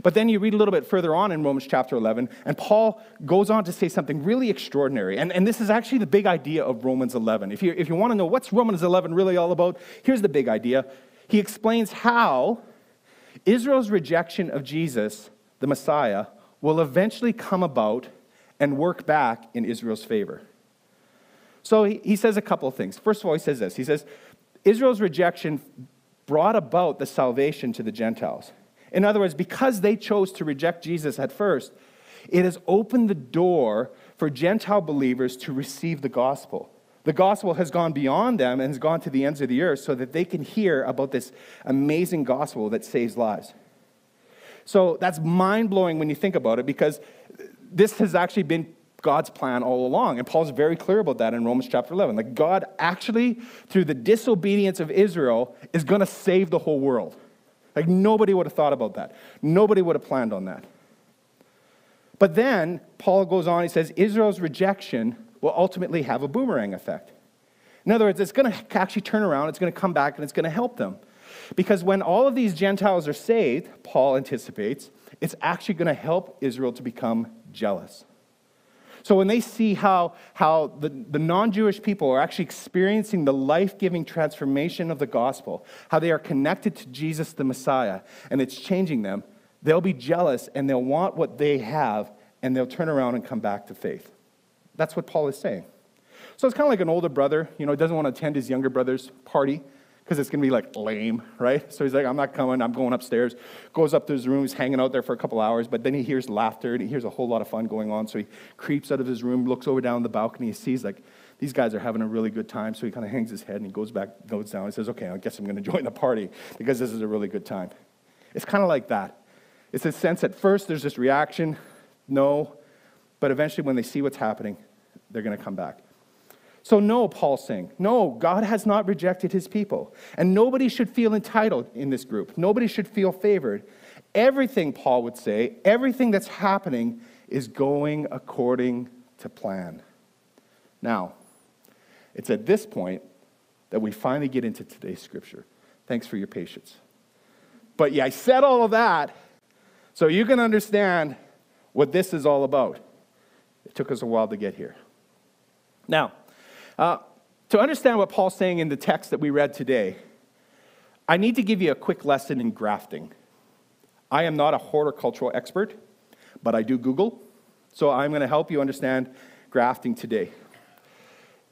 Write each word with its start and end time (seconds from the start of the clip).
But 0.04 0.14
then 0.14 0.30
you 0.30 0.40
read 0.40 0.54
a 0.54 0.58
little 0.58 0.72
bit 0.72 0.86
further 0.86 1.16
on 1.16 1.32
in 1.32 1.44
Romans 1.44 1.68
chapter 1.68 1.96
11, 1.96 2.30
and 2.46 2.58
Paul 2.58 3.02
goes 3.26 3.50
on 3.50 3.64
to 3.66 3.72
say 3.72 3.90
something 3.90 4.24
really 4.24 4.50
extraordinary. 4.50 5.18
And, 5.18 5.32
and 5.32 5.48
this 5.48 5.62
is 5.62 5.70
actually 5.70 6.00
the 6.00 6.08
big 6.08 6.26
idea 6.26 6.64
of 6.64 6.86
Romans 6.86 7.16
11. 7.16 7.52
If 7.52 7.64
you, 7.64 7.74
if 7.76 7.90
you 7.90 7.96
want 7.96 8.12
to 8.12 8.16
know 8.16 8.26
what's 8.26 8.52
Romans 8.54 8.84
11 8.84 9.14
really 9.14 9.38
all 9.38 9.52
about, 9.52 9.78
here's 10.04 10.22
the 10.22 10.30
big 10.30 10.48
idea. 10.48 10.86
He 11.28 11.40
explains 11.40 11.92
how 11.92 12.60
Israel's 13.46 13.90
rejection 13.90 14.50
of 14.50 14.64
Jesus, 14.64 15.30
the 15.60 15.68
Messiah, 15.68 16.28
will 16.62 16.80
eventually 16.80 17.34
come 17.34 17.64
about 17.64 18.08
and 18.60 18.78
work 18.78 19.06
back 19.06 19.50
in 19.54 19.66
Israel's 19.66 20.04
favor. 20.04 20.42
So 21.64 21.84
he, 21.84 22.16
says 22.16 22.38
a 22.38 22.42
couple 22.42 22.68
of 22.68 22.76
things. 22.76 22.98
First 22.98 23.22
of 23.22 23.28
all, 23.28 23.34
he 23.34 23.40
says 23.40 23.60
this 23.60 23.76
He 23.76 23.84
says, 23.84 24.06
Israel's 24.64 25.02
rejection 25.02 25.62
brought 26.26 26.56
about 26.56 27.00
the 27.00 27.06
salvation 27.06 27.74
to 27.74 27.84
the 27.84 27.92
Gentiles. 27.92 28.52
In 28.92 29.04
other 29.04 29.20
words, 29.20 29.34
because 29.34 29.82
they 29.82 29.96
chose 29.96 30.32
to 30.34 30.46
reject 30.46 30.84
Jesus 30.84 31.20
at 31.20 31.32
first, 31.32 31.74
it 32.30 32.46
has 32.46 32.58
opened 32.68 33.10
the 33.10 33.16
door 33.16 33.92
for 34.18 34.30
Gentile 34.30 34.82
believers 34.82 35.38
to 35.38 35.54
receive 35.54 36.02
the 36.02 36.10
gospel. 36.10 36.70
The 37.04 37.14
gospel 37.14 37.54
has 37.54 37.72
gone 37.72 37.94
beyond 37.94 38.40
them 38.40 38.60
and 38.60 38.70
has 38.70 38.80
gone 38.80 39.00
to 39.02 39.10
the 39.10 39.24
ends 39.24 39.40
of 39.40 39.50
the 39.50 39.62
earth 39.62 39.80
so 39.80 39.96
that 39.96 40.12
they 40.12 40.26
can 40.26 40.44
hear 40.44 40.84
about 40.84 41.12
this 41.12 41.32
amazing 41.66 42.26
gospel 42.26 42.70
that 42.70 42.84
saves 42.84 43.16
lives. 43.16 43.54
So 44.68 44.98
that's 45.00 45.18
mind 45.20 45.70
blowing 45.70 45.98
when 45.98 46.10
you 46.10 46.16
think 46.16 46.36
about 46.36 46.60
it 46.60 46.66
because 46.66 47.00
this 47.72 47.98
has 48.00 48.14
actually 48.16 48.44
been 48.44 48.76
God's 49.02 49.30
plan 49.30 49.64
all 49.64 49.88
along. 49.88 50.18
And 50.18 50.28
Paul's 50.28 50.50
very 50.50 50.76
clear 50.76 51.00
about 51.00 51.20
that 51.20 51.34
in 51.34 51.46
Romans 51.46 51.70
chapter 51.72 51.94
11. 51.94 52.18
Like, 52.18 52.36
God 52.36 52.66
actually, 52.78 53.36
through 53.70 53.86
the 53.86 53.94
disobedience 53.94 54.82
of 54.82 54.92
Israel, 54.92 55.56
is 55.72 55.86
going 55.86 56.02
to 56.02 56.06
save 56.06 56.50
the 56.50 56.60
whole 56.60 56.82
world. 56.82 57.16
Like, 57.78 57.88
nobody 57.88 58.34
would 58.34 58.46
have 58.46 58.54
thought 58.54 58.74
about 58.74 58.96
that. 58.96 59.16
Nobody 59.42 59.82
would 59.82 59.96
have 59.96 60.04
planned 60.04 60.34
on 60.34 60.44
that. 60.46 60.66
But 62.20 62.36
then, 62.36 62.82
Paul 62.98 63.24
goes 63.24 63.48
on, 63.48 63.64
he 63.64 63.70
says, 63.70 63.92
Israel's 63.92 64.42
rejection 64.42 65.16
will 65.40 65.54
ultimately 65.56 66.02
have 66.02 66.24
a 66.24 66.28
boomerang 66.28 66.74
effect. 66.74 67.14
In 67.86 67.94
other 67.94 68.04
words, 68.04 68.20
it's 68.20 68.34
going 68.34 68.52
to 68.52 68.78
actually 68.78 69.04
turn 69.04 69.24
around, 69.24 69.48
it's 69.48 69.60
going 69.60 69.72
to 69.72 69.80
come 69.80 69.94
back, 69.94 70.16
and 70.16 70.26
it's 70.26 70.34
going 70.34 70.44
to 70.44 70.50
help 70.50 70.76
them. 70.76 70.98
Because 71.56 71.84
when 71.84 72.02
all 72.02 72.28
of 72.28 72.36
these 72.36 72.54
Gentiles 72.54 73.08
are 73.08 73.14
saved, 73.14 73.70
Paul 73.84 74.18
anticipates, 74.18 74.92
it's 75.22 75.36
actually 75.42 75.76
going 75.76 75.88
to 75.88 75.94
help 75.94 76.38
Israel 76.42 76.72
to 76.74 76.84
become 76.84 77.32
jealous. 77.52 78.06
So 79.04 79.16
when 79.16 79.28
they 79.28 79.40
see 79.40 79.74
how, 79.74 80.16
how 80.34 80.68
the, 80.80 80.90
the 80.90 81.20
non 81.20 81.52
Jewish 81.52 81.82
people 81.82 82.10
are 82.10 82.20
actually 82.20 82.44
experiencing 82.46 83.24
the 83.24 83.34
life 83.34 83.78
giving 83.78 84.04
transformation 84.04 84.92
of 84.92 85.00
the 85.00 85.08
gospel, 85.08 85.66
how 85.90 86.00
they 86.00 86.12
are 86.12 86.20
connected 86.20 86.76
to 86.76 86.88
Jesus 86.88 87.32
the 87.32 87.46
Messiah, 87.46 88.02
and 88.30 88.42
it's 88.42 88.60
changing 88.60 89.04
them, 89.04 89.24
they'll 89.64 89.80
be 89.80 89.94
jealous 89.94 90.50
and 90.54 90.70
they'll 90.70 90.84
want 90.84 91.16
what 91.16 91.38
they 91.38 91.60
have 91.60 92.12
and 92.42 92.56
they'll 92.56 92.68
turn 92.68 92.90
around 92.90 93.16
and 93.16 93.24
come 93.24 93.40
back 93.40 93.68
to 93.68 93.74
faith. 93.74 94.12
That's 94.76 94.96
what 94.96 95.08
Paul 95.08 95.30
is 95.30 95.38
saying. 95.38 95.66
So 96.36 96.46
it's 96.46 96.56
kind 96.56 96.68
of 96.68 96.70
like 96.70 96.82
an 96.82 96.90
older 96.90 97.10
brother, 97.10 97.50
you 97.58 97.66
know, 97.66 97.76
doesn't 97.76 97.96
want 97.96 98.06
to 98.06 98.10
attend 98.10 98.36
his 98.36 98.50
younger 98.50 98.70
brother's 98.70 99.12
party 99.24 99.62
because 100.08 100.20
it's 100.20 100.30
going 100.30 100.40
to 100.40 100.46
be 100.46 100.52
like 100.52 100.74
lame, 100.74 101.22
right? 101.38 101.72
So 101.74 101.84
he's 101.84 101.94
like, 101.94 102.06
I'm 102.06 102.16
not 102.16 102.34
coming, 102.34 102.62
I'm 102.62 102.72
going 102.72 102.94
upstairs. 102.94 103.36
Goes 103.74 103.94
up 103.94 104.08
to 104.08 104.14
his 104.14 104.26
room, 104.26 104.44
he's 104.44 104.54
hanging 104.54 104.80
out 104.80 104.94
there 104.94 105.02
for 105.02 105.12
a 105.12 105.18
couple 105.18 105.42
hours, 105.42 105.68
but 105.68 105.84
then 105.84 105.94
he 105.94 106.02
hears 106.02 106.30
laughter 106.30 106.76
and 106.76 106.82
he 106.82 106.88
hears 106.88 107.04
a 107.04 107.10
whole 107.10 107.28
lot 107.28 107.42
of 107.42 107.50
fun 107.50 107.66
going 107.66 107.92
on. 107.92 108.08
So 108.08 108.20
he 108.20 108.28
creeps 108.56 108.90
out 108.90 109.02
of 109.02 109.06
his 109.06 109.22
room, 109.22 109.46
looks 109.46 109.68
over 109.68 109.82
down 109.82 110.04
the 110.04 110.10
balcony, 110.10 110.48
he 110.48 110.54
sees 110.54 110.86
like 110.86 111.04
these 111.40 111.52
guys 111.52 111.76
are 111.76 111.80
having 111.80 112.02
a 112.02 112.08
really 112.08 112.30
good 112.30 112.48
time. 112.48 112.74
So 112.74 112.86
he 112.86 112.92
kind 112.92 113.06
of 113.06 113.12
hangs 113.12 113.30
his 113.30 113.44
head 113.44 113.58
and 113.58 113.66
he 113.66 113.72
goes 113.72 113.92
back, 113.92 114.10
goes 114.28 114.50
down. 114.50 114.66
He 114.66 114.72
says, 114.72 114.88
Okay, 114.88 115.10
I 115.10 115.18
guess 115.18 115.40
I'm 115.40 115.46
going 115.46 115.58
to 115.62 115.62
join 115.62 115.84
the 115.84 115.92
party 115.92 116.30
because 116.58 116.80
this 116.80 116.94
is 116.94 117.02
a 117.02 117.08
really 117.08 117.28
good 117.28 117.46
time. 117.46 117.72
It's 118.34 118.46
kind 118.46 118.64
of 118.64 118.70
like 118.70 118.88
that. 118.88 119.20
It's 119.74 119.86
a 119.86 119.92
sense 119.92 120.24
at 120.24 120.36
first 120.36 120.70
there's 120.70 120.84
this 120.84 120.98
reaction, 120.98 121.58
no, 122.08 122.56
but 123.20 123.30
eventually 123.30 123.66
when 123.66 123.76
they 123.76 123.84
see 123.84 124.02
what's 124.02 124.16
happening, 124.16 124.56
they're 125.12 125.22
going 125.22 125.38
to 125.38 125.44
come 125.44 125.56
back. 125.56 125.80
So, 126.68 126.82
no, 126.82 127.08
Paul's 127.08 127.48
saying, 127.48 127.72
no, 127.80 128.18
God 128.20 128.44
has 128.44 128.66
not 128.66 128.90
rejected 128.90 129.32
his 129.32 129.48
people. 129.48 129.96
And 130.18 130.34
nobody 130.34 130.68
should 130.68 130.90
feel 130.90 131.14
entitled 131.14 131.70
in 131.74 131.92
this 131.92 132.04
group. 132.04 132.38
Nobody 132.38 132.68
should 132.68 132.90
feel 132.90 133.14
favored. 133.14 133.64
Everything, 134.14 134.74
Paul 134.74 135.04
would 135.04 135.16
say, 135.16 135.60
everything 135.64 136.12
that's 136.12 136.28
happening 136.28 137.00
is 137.30 137.48
going 137.48 138.06
according 138.12 138.90
to 139.20 139.30
plan. 139.30 139.82
Now, 140.82 141.14
it's 142.14 142.30
at 142.30 142.46
this 142.46 142.66
point 142.66 143.02
that 143.70 143.80
we 143.80 143.92
finally 143.92 144.28
get 144.28 144.44
into 144.44 144.66
today's 144.66 145.02
scripture. 145.02 145.46
Thanks 145.86 146.06
for 146.06 146.18
your 146.18 146.28
patience. 146.28 146.76
But 147.78 147.94
yeah, 147.94 148.04
I 148.04 148.10
said 148.10 148.44
all 148.44 148.66
of 148.66 148.72
that 148.72 149.16
so 149.94 150.08
you 150.08 150.26
can 150.26 150.42
understand 150.42 151.16
what 151.72 151.94
this 151.94 152.14
is 152.14 152.26
all 152.26 152.44
about. 152.44 152.82
It 153.66 153.74
took 153.74 153.90
us 153.90 154.02
a 154.02 154.06
while 154.06 154.28
to 154.28 154.36
get 154.36 154.56
here. 154.56 154.76
Now, 155.88 156.12
uh, 156.78 156.98
to 157.50 157.60
understand 157.60 157.98
what 157.98 158.10
Paul's 158.10 158.36
saying 158.36 158.60
in 158.60 158.70
the 158.70 158.78
text 158.78 159.12
that 159.12 159.20
we 159.20 159.30
read 159.30 159.54
today, 159.54 159.98
I 161.08 161.18
need 161.18 161.36
to 161.36 161.44
give 161.44 161.62
you 161.62 161.72
a 161.72 161.76
quick 161.76 162.04
lesson 162.06 162.42
in 162.42 162.52
grafting. 162.52 163.12
I 164.12 164.24
am 164.24 164.36
not 164.36 164.54
a 164.54 164.58
horticultural 164.58 165.32
expert, 165.34 165.76
but 166.44 166.56
I 166.56 166.62
do 166.62 166.78
Google, 166.78 167.22
so 167.74 167.90
I'm 167.90 168.12
going 168.12 168.22
to 168.22 168.28
help 168.28 168.52
you 168.52 168.62
understand 168.62 169.10
grafting 169.50 169.96
today. 169.96 170.32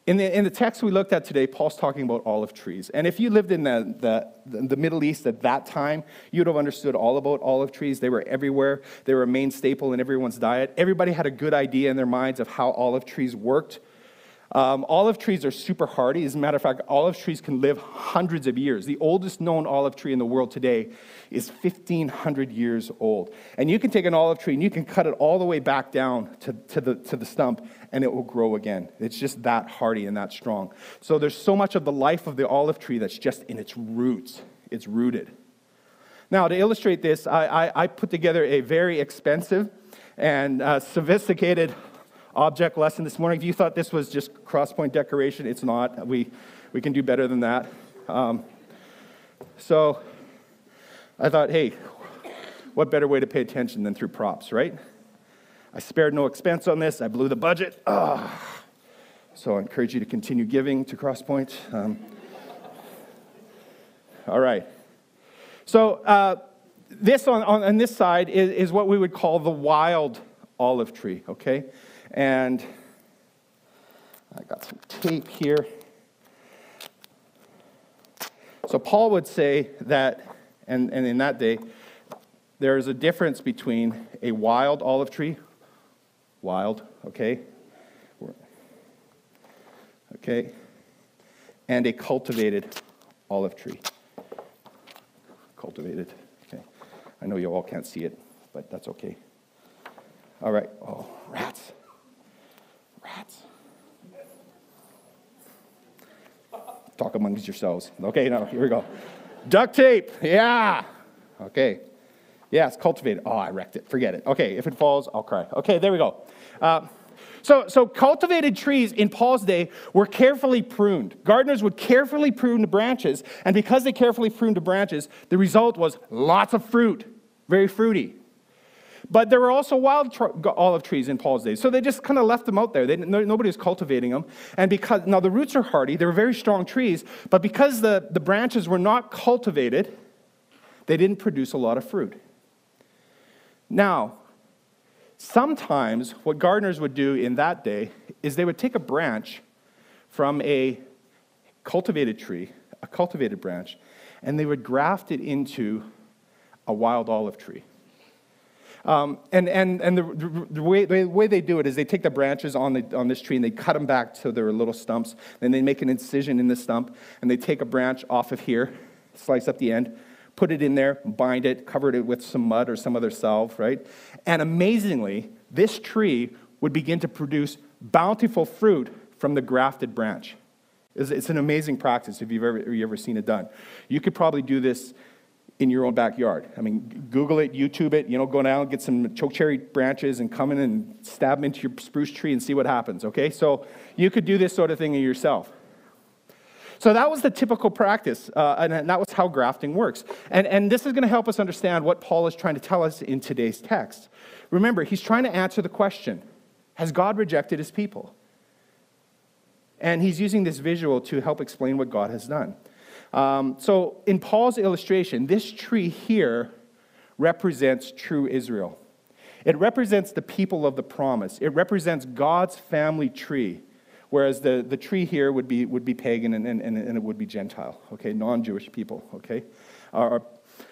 In 0.08 0.18
the, 0.18 0.38
in 0.38 0.44
the 0.44 0.52
text 0.52 0.84
we 0.84 0.92
looked 0.92 1.14
at 1.14 1.26
today, 1.26 1.48
Paul's 1.48 1.76
talking 1.76 2.04
about 2.04 2.22
olive 2.26 2.54
trees. 2.54 2.92
And 2.92 3.08
if 3.08 3.20
you 3.20 3.32
lived 3.32 3.52
in 3.52 3.64
the, 3.64 3.96
the, 4.46 4.68
the 4.68 4.76
Middle 4.76 5.04
East 5.04 5.26
at 5.26 5.42
that 5.42 5.66
time, 5.66 6.04
you'd 6.32 6.46
have 6.46 6.58
understood 6.58 6.94
all 6.94 7.18
about 7.18 7.42
olive 7.42 7.72
trees. 7.72 8.00
They 8.00 8.10
were 8.10 8.24
everywhere, 8.28 8.84
they 9.06 9.16
were 9.16 9.24
a 9.24 9.28
main 9.28 9.50
staple 9.50 9.94
in 9.94 10.00
everyone's 10.00 10.38
diet. 10.38 10.74
Everybody 10.78 11.12
had 11.12 11.26
a 11.26 11.32
good 11.32 11.56
idea 11.56 11.90
in 11.90 11.98
their 11.98 12.06
minds 12.06 12.40
of 12.40 12.48
how 12.48 12.70
olive 12.72 13.06
trees 13.06 13.36
worked. 13.36 13.80
Um, 14.52 14.86
olive 14.88 15.18
trees 15.18 15.44
are 15.44 15.52
super 15.52 15.86
hardy. 15.86 16.24
As 16.24 16.36
a 16.36 16.38
matter 16.38 16.56
of 16.56 16.62
fact, 16.62 16.82
olive 16.88 17.18
trees 17.18 17.42
can 17.42 17.62
live 17.62 17.80
hundreds 17.80 18.46
of 18.48 18.58
years. 18.58 18.86
The 18.86 18.98
oldest 19.00 19.42
known 19.42 19.66
olive 19.66 19.96
tree 19.96 20.14
in 20.14 20.20
the 20.20 20.26
world 20.26 20.52
today 20.52 20.92
is 21.32 21.50
1,500 21.50 22.52
years 22.52 22.92
old. 23.00 23.34
And 23.58 23.70
you 23.70 23.80
can 23.80 23.90
take 23.90 24.06
an 24.06 24.14
olive 24.14 24.40
tree 24.40 24.54
and 24.54 24.62
you 24.62 24.70
can 24.70 24.86
cut 24.86 25.08
it 25.08 25.16
all 25.18 25.40
the 25.40 25.46
way 25.46 25.60
back 25.60 25.92
down 25.92 26.36
to, 26.42 26.54
to, 26.54 26.82
the, 26.82 26.96
to 26.96 27.18
the 27.18 27.26
stump 27.26 27.68
and 27.92 28.04
it 28.04 28.14
will 28.14 28.24
grow 28.24 28.56
again. 28.56 28.90
It's 29.00 29.18
just 29.18 29.42
that 29.44 29.68
hardy 29.70 30.06
and 30.06 30.16
that 30.16 30.32
strong. 30.32 30.74
So 31.02 31.18
there's 31.18 31.38
so 31.38 31.56
much 31.56 31.76
of 31.76 31.84
the 31.84 31.92
life 31.92 32.28
of 32.28 32.36
the 32.36 32.48
olive 32.48 32.78
tree 32.78 33.00
that's 33.00 33.18
just 33.18 33.44
in 33.44 33.58
its 33.58 33.76
roots, 33.76 34.42
it's 34.70 34.88
rooted. 34.88 35.32
Now, 36.32 36.48
to 36.48 36.58
illustrate 36.58 37.02
this, 37.02 37.28
I, 37.28 37.46
I, 37.68 37.84
I 37.84 37.88
put 37.88 38.10
together 38.10 38.44
a 38.44 38.62
very 38.62 39.00
expensive 39.00 39.70
and 40.18 40.62
uh, 40.62 40.80
sophisticated 40.80 41.74
object 42.36 42.78
lesson 42.78 43.04
this 43.04 43.18
morning. 43.18 43.40
If 43.40 43.46
you 43.46 43.54
thought 43.54 43.76
this 43.76 43.92
was 43.92 44.10
just 44.10 44.34
crosspoint 44.44 44.92
decoration, 44.92 45.48
it's 45.48 45.64
not. 45.64 46.06
We, 46.06 46.30
we 46.74 46.82
can 46.82 46.94
do 46.94 47.02
better 47.02 47.28
than 47.28 47.40
that. 47.42 47.72
Um, 48.08 48.44
so 49.58 50.02
I 51.20 51.30
thought, 51.30 51.50
hey, 51.50 51.74
what 52.74 52.92
better 52.92 53.08
way 53.08 53.20
to 53.20 53.28
pay 53.28 53.42
attention 53.42 53.84
than 53.84 53.96
through 53.96 54.10
props, 54.10 54.52
right? 54.52 54.78
I 55.74 55.80
spared 55.80 56.14
no 56.14 56.26
expense 56.26 56.68
on 56.68 56.80
this. 56.80 57.02
I 57.02 57.08
blew 57.08 57.28
the 57.28 57.36
budget. 57.36 57.82
Oh. 57.88 58.42
So 59.34 59.58
I 59.58 59.60
encourage 59.60 59.94
you 59.94 60.00
to 60.00 60.06
continue 60.06 60.46
giving 60.46 60.86
to 60.86 60.96
Crosspoint. 60.96 61.54
Um, 61.74 62.00
all 64.28 64.40
right. 64.40 64.66
So 65.66 65.96
uh, 66.06 66.38
this 66.90 67.28
on, 67.28 67.44
on, 67.44 67.62
on, 67.64 67.78
this 67.78 67.94
side 67.94 68.30
is, 68.30 68.50
is 68.50 68.72
what 68.72 68.88
we 68.88 68.98
would 68.98 69.12
call 69.12 69.40
the 69.40 69.50
wild 69.50 70.22
olive 70.58 70.94
tree, 70.94 71.24
okay? 71.28 71.66
And 72.16 72.64
I 74.36 74.44
got 74.44 74.64
some 74.64 74.80
tape 74.88 75.28
here. 75.28 75.68
So 78.68 78.80
Paul 78.80 79.12
would 79.12 79.28
say 79.28 79.72
that, 79.82 80.26
and, 80.66 80.92
and 80.92 81.06
in 81.06 81.18
that 81.20 81.38
day, 81.38 81.60
there 82.60 82.78
is 82.78 82.88
a 82.88 82.94
difference 82.94 83.42
between 83.42 84.08
a 84.24 84.32
wild 84.32 84.82
olive 84.82 85.12
tree, 85.12 85.36
wild, 86.42 86.84
okay? 87.06 87.42
Okay? 90.16 90.52
And 91.68 91.86
a 91.86 91.94
cultivated 91.94 92.82
olive 93.30 93.56
tree. 93.56 93.80
Cultivated, 95.58 96.14
okay. 96.48 96.64
I 97.22 97.26
know 97.26 97.36
you 97.36 97.54
all 97.54 97.62
can't 97.62 97.86
see 97.86 98.06
it, 98.06 98.18
but 98.54 98.72
that's 98.72 98.88
okay. 98.88 99.18
All 100.42 100.52
right. 100.52 100.70
Oh, 100.82 101.08
rats. 101.30 101.74
Rats. 103.06 103.44
Talk 106.98 107.16
amongst 107.16 107.46
yourselves. 107.48 107.92
Okay, 108.02 108.30
now, 108.30 108.46
here 108.46 108.62
we 108.62 108.70
go. 108.70 108.84
Duct 109.48 109.76
tape. 109.76 110.12
Yeah. 110.22 110.84
Okay. 111.40 111.82
Yes, 112.52 112.78
cultivated. 112.78 113.24
Oh, 113.26 113.32
I 113.32 113.50
wrecked 113.50 113.76
it. 113.76 113.88
Forget 113.90 114.16
it. 114.16 114.24
Okay, 114.26 114.56
if 114.56 114.66
it 114.66 114.76
falls, 114.76 115.10
I'll 115.14 115.24
cry. 115.24 115.46
Okay, 115.54 115.78
there 115.78 115.92
we 115.92 115.98
go. 115.98 116.24
Uh, 116.62 116.88
so, 117.42 117.66
so 117.68 117.86
cultivated 117.86 118.56
trees 118.56 118.92
in 118.92 119.10
Paul's 119.10 119.44
day 119.44 119.70
were 119.94 120.08
carefully 120.08 120.64
pruned. 120.64 121.16
Gardeners 121.24 121.62
would 121.62 121.78
carefully 121.78 122.32
prune 122.32 122.62
the 122.62 122.68
branches, 122.68 123.24
and 123.44 123.54
because 123.54 123.84
they 123.84 123.94
carefully 123.94 124.32
pruned 124.32 124.56
the 124.56 124.62
branches, 124.62 125.10
the 125.30 125.38
result 125.38 125.78
was 125.78 126.00
lots 126.10 126.54
of 126.54 126.66
fruit, 126.66 127.06
very 127.48 127.68
fruity. 127.68 128.16
But 129.10 129.30
there 129.30 129.40
were 129.40 129.52
also 129.52 129.76
wild 129.76 130.14
tr- 130.14 130.26
olive 130.56 130.84
trees 130.84 131.10
in 131.10 131.18
Paul's 131.18 131.44
days. 131.44 131.62
So 131.62 131.70
they 131.70 131.82
just 131.82 132.04
kind 132.04 132.18
of 132.18 132.26
left 132.26 132.46
them 132.46 132.58
out 132.58 132.74
there. 132.74 132.88
They, 132.88 132.96
no, 132.96 133.24
nobody 133.24 133.50
was 133.50 133.58
cultivating 133.58 134.12
them. 134.12 134.26
And 134.58 134.70
because, 134.70 135.02
now 135.06 135.20
the 135.20 135.32
roots 135.32 135.56
are 135.56 135.62
hardy, 135.62 135.96
they 135.96 136.06
were 136.06 136.12
very 136.12 136.34
strong 136.34 136.66
trees, 136.66 137.04
but 137.30 137.42
because 137.42 137.82
the, 137.82 138.08
the 138.12 138.20
branches 138.20 138.68
were 138.68 138.80
not 138.80 139.12
cultivated, 139.12 139.98
they 140.86 140.98
didn't 140.98 141.18
produce 141.18 141.54
a 141.54 141.58
lot 141.58 141.78
of 141.78 141.88
fruit. 141.88 142.20
Now, 143.70 144.14
sometimes 145.18 146.12
what 146.24 146.40
gardeners 146.40 146.80
would 146.80 146.94
do 146.94 147.16
in 147.16 147.36
that 147.36 147.64
day 147.64 147.92
is 148.22 148.36
they 148.36 148.46
would 148.46 148.58
take 148.58 148.76
a 148.76 148.80
branch 148.80 149.42
from 150.10 150.42
a 150.42 150.80
cultivated 151.64 152.18
tree, 152.18 152.52
a 152.82 152.88
cultivated 152.88 153.42
branch, 153.42 153.78
and 154.22 154.40
they 154.40 154.46
would 154.46 154.64
graft 154.64 155.12
it 155.12 155.20
into 155.20 155.84
a 156.68 156.74
wild 156.74 157.10
olive 157.10 157.38
tree. 157.38 157.64
Um, 158.86 159.18
and 159.32 159.50
and, 159.50 159.82
and 159.82 159.98
the, 159.98 160.48
the, 160.50 160.62
way, 160.62 160.86
the 160.86 161.06
way 161.06 161.26
they 161.28 161.42
do 161.42 161.60
it 161.60 161.66
is 161.66 161.76
they 161.76 161.86
take 161.86 162.04
the 162.04 162.12
branches 162.12 162.56
on, 162.56 162.74
the, 162.74 162.96
on 162.96 163.08
this 163.08 163.20
tree 163.20 163.36
and 163.36 163.44
they 163.44 163.52
cut 163.52 163.74
them 163.74 163.86
back 163.86 164.16
so 164.16 164.32
their 164.32 164.52
little 164.52 164.74
stumps. 164.74 165.16
Then 165.40 165.52
they 165.52 165.62
make 165.62 165.82
an 165.82 165.90
incision 165.90 166.40
in 166.40 166.48
the 166.48 166.56
stump 166.56 166.96
and 167.22 167.30
they 167.30 167.38
take 167.38 167.62
a 167.62 167.66
branch 167.66 168.06
off 168.10 168.32
of 168.32 168.42
here, 168.42 168.74
slice 169.16 169.48
up 169.48 169.58
the 169.58 169.72
end, 169.72 169.98
put 170.36 170.52
it 170.52 170.62
in 170.62 170.76
there, 170.76 171.00
bind 171.04 171.46
it, 171.46 171.66
cover 171.66 171.90
it 171.94 172.06
with 172.06 172.24
some 172.24 172.42
mud 172.42 172.70
or 172.70 172.76
some 172.76 172.96
other 172.96 173.10
salve, 173.10 173.58
right? 173.58 173.86
And 174.26 174.42
amazingly, 174.42 175.32
this 175.50 175.80
tree 175.80 176.30
would 176.62 176.74
begin 176.74 177.00
to 177.00 177.08
produce 177.08 177.58
bountiful 177.82 178.46
fruit 178.46 178.94
from 179.18 179.34
the 179.34 179.42
grafted 179.42 179.96
branch. 179.96 180.36
It's, 180.96 181.10
it's 181.10 181.30
an 181.30 181.38
amazing 181.38 181.78
practice 181.78 182.22
if 182.22 182.32
you've 182.32 182.44
ever, 182.44 182.60
you've 182.72 182.88
ever 182.88 182.98
seen 182.98 183.18
it 183.18 183.26
done. 183.26 183.48
You 183.88 184.00
could 184.00 184.14
probably 184.14 184.42
do 184.42 184.60
this 184.60 184.94
in 185.60 185.70
your 185.70 185.86
own 185.86 185.94
backyard. 185.94 186.50
I 186.58 186.62
mean, 186.62 187.08
Google 187.10 187.40
it, 187.40 187.54
YouTube 187.54 187.94
it, 187.94 188.08
you 188.08 188.18
know, 188.18 188.26
go 188.26 188.42
down, 188.42 188.68
get 188.68 188.82
some 188.82 189.16
chokecherry 189.16 189.58
branches 189.58 190.20
and 190.20 190.30
come 190.30 190.52
in 190.52 190.60
and 190.60 190.96
stab 191.02 191.38
them 191.38 191.46
into 191.46 191.62
your 191.62 191.72
spruce 191.80 192.12
tree 192.12 192.34
and 192.34 192.44
see 192.44 192.54
what 192.54 192.66
happens, 192.66 193.06
okay? 193.06 193.30
So 193.30 193.66
you 193.96 194.12
could 194.12 194.26
do 194.26 194.38
this 194.38 194.54
sort 194.54 194.70
of 194.70 194.78
thing 194.78 194.94
yourself. 194.94 195.50
So 196.78 196.92
that 196.94 197.10
was 197.10 197.22
the 197.22 197.30
typical 197.30 197.70
practice, 197.70 198.30
uh, 198.36 198.56
and 198.60 198.90
that 198.90 199.00
was 199.00 199.14
how 199.14 199.30
grafting 199.30 199.74
works. 199.74 200.04
And, 200.30 200.46
and 200.46 200.70
this 200.70 200.86
is 200.86 200.92
going 200.92 201.04
to 201.04 201.08
help 201.08 201.30
us 201.30 201.40
understand 201.40 201.86
what 201.86 202.02
Paul 202.02 202.28
is 202.28 202.36
trying 202.36 202.56
to 202.56 202.60
tell 202.60 202.84
us 202.84 203.02
in 203.02 203.22
today's 203.22 203.62
text. 203.62 204.10
Remember, 204.52 204.84
he's 204.84 205.02
trying 205.02 205.24
to 205.24 205.34
answer 205.34 205.62
the 205.62 205.70
question 205.70 206.22
Has 206.76 206.92
God 206.92 207.18
rejected 207.18 207.60
his 207.60 207.72
people? 207.72 208.14
And 209.80 210.02
he's 210.02 210.20
using 210.20 210.44
this 210.44 210.60
visual 210.60 211.00
to 211.02 211.22
help 211.22 211.42
explain 211.42 211.78
what 211.78 211.90
God 211.90 212.10
has 212.10 212.28
done. 212.28 212.56
Um, 213.16 213.56
so, 213.58 214.04
in 214.06 214.20
Paul's 214.20 214.58
illustration, 214.58 215.26
this 215.26 215.50
tree 215.50 215.88
here 215.88 216.54
represents 217.18 217.94
true 217.96 218.28
Israel. 218.28 218.78
It 219.46 219.56
represents 219.58 220.12
the 220.12 220.22
people 220.22 220.66
of 220.66 220.76
the 220.76 220.84
promise. 220.84 221.38
It 221.40 221.50
represents 221.50 222.04
God's 222.06 222.58
family 222.58 223.10
tree, 223.10 223.62
whereas 224.10 224.42
the, 224.42 224.66
the 224.68 224.76
tree 224.76 225.06
here 225.06 225.32
would 225.32 225.48
be, 225.48 225.66
would 225.66 225.86
be 225.86 225.94
pagan 225.94 226.34
and, 226.34 226.46
and, 226.46 226.62
and 226.62 226.98
it 226.98 227.02
would 227.02 227.18
be 227.18 227.26
Gentile, 227.26 227.80
okay, 227.94 228.12
non 228.12 228.44
Jewish 228.44 228.70
people, 228.70 229.02
okay? 229.14 229.44
Uh, 229.94 230.20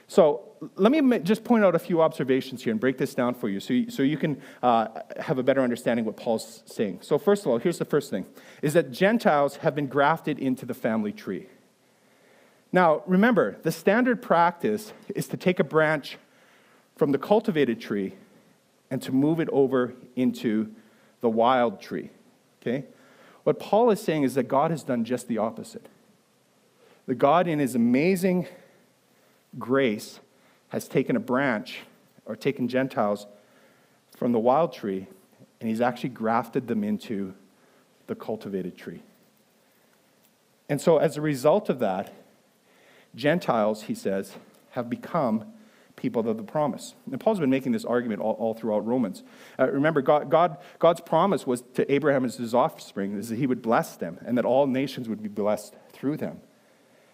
so 0.08 0.50
let 0.76 0.92
me 0.92 1.20
just 1.20 1.46
point 1.46 1.64
out 1.64 1.76
a 1.76 1.80
few 1.80 2.02
observations 2.02 2.64
here 2.64 2.72
and 2.72 2.80
break 2.80 2.98
this 2.98 3.16
down 3.16 3.36
for 3.36 3.48
you 3.48 3.60
so 3.60 3.74
you, 3.74 3.90
so 3.90 4.04
you 4.04 4.18
can 4.18 4.42
uh, 4.62 4.88
have 5.18 5.38
a 5.38 5.44
better 5.44 5.62
understanding 5.62 6.04
what 6.06 6.18
Paul's 6.18 6.64
saying. 6.66 7.00
So, 7.02 7.18
first 7.18 7.46
of 7.46 7.52
all, 7.52 7.58
here's 7.58 7.78
the 7.78 7.86
first 7.86 8.10
thing 8.10 8.26
is 8.62 8.74
that 8.74 8.92
Gentiles 8.92 9.58
have 9.58 9.76
been 9.76 9.88
grafted 9.88 10.40
into 10.40 10.66
the 10.66 10.74
family 10.74 11.14
tree. 11.14 11.48
Now, 12.74 13.04
remember, 13.06 13.58
the 13.62 13.72
standard 13.72 14.22
practice 14.22 14.92
is 15.16 15.28
to 15.28 15.38
take 15.38 15.60
a 15.60 15.64
branch 15.64 16.18
from 16.98 17.12
the 17.12 17.20
cultivated 17.20 17.80
tree 17.80 18.16
and 18.90 19.02
to 19.04 19.12
move 19.12 19.40
it 19.40 19.48
over 19.50 19.94
into 20.16 20.74
the 21.22 21.30
wild 21.30 21.80
tree. 21.80 22.10
Okay? 22.62 22.86
What 23.44 23.60
Paul 23.60 23.92
is 23.92 24.02
saying 24.02 24.24
is 24.24 24.34
that 24.36 24.48
God 24.48 24.72
has 24.72 24.84
done 24.84 25.06
just 25.06 25.28
the 25.28 25.38
opposite. 25.38 25.88
The 27.06 27.16
God, 27.16 27.48
in 27.48 27.60
his 27.60 27.76
amazing 27.76 28.48
grace, 29.60 30.20
has 30.70 30.88
taken 30.88 31.16
a 31.16 31.20
branch 31.20 31.82
or 32.26 32.36
taken 32.36 32.68
Gentiles 32.68 33.28
from 34.18 34.32
the 34.32 34.40
wild 34.40 34.74
tree 34.74 35.08
and 35.60 35.70
he's 35.70 35.80
actually 35.80 36.10
grafted 36.10 36.68
them 36.68 36.84
into 36.84 37.34
the 38.08 38.16
cultivated 38.16 38.78
tree. 38.78 39.02
And 40.68 40.82
so, 40.82 40.98
as 40.98 41.16
a 41.16 41.22
result 41.22 41.70
of 41.70 41.80
that, 41.80 42.12
Gentiles, 43.16 43.84
he 43.84 43.96
says, 43.96 44.34
have 44.72 44.90
become 44.90 45.46
people 45.96 46.28
of 46.28 46.38
the 46.38 46.44
promise. 46.44 46.96
And 47.10 47.20
Paul's 47.20 47.40
been 47.40 47.50
making 47.50 47.72
this 47.72 47.86
argument 47.86 48.22
all, 48.22 48.34
all 48.34 48.54
throughout 48.54 48.86
Romans. 48.86 49.24
Uh, 49.60 49.70
remember, 49.70 50.02
God, 50.02 50.30
God, 50.30 50.58
God's 50.80 51.02
promise 51.02 51.46
was 51.46 51.62
to 51.76 51.92
Abraham 51.92 52.26
as 52.26 52.36
his 52.36 52.54
offspring 52.54 53.18
is 53.18 53.30
that 53.30 53.38
he 53.38 53.48
would 53.48 53.62
bless 53.62 53.96
them 53.96 54.18
and 54.26 54.38
that 54.38 54.46
all 54.46 54.68
nations 54.68 55.08
would 55.08 55.22
be 55.22 55.30
blessed 55.30 55.76
through 55.92 56.18
them. 56.18 56.42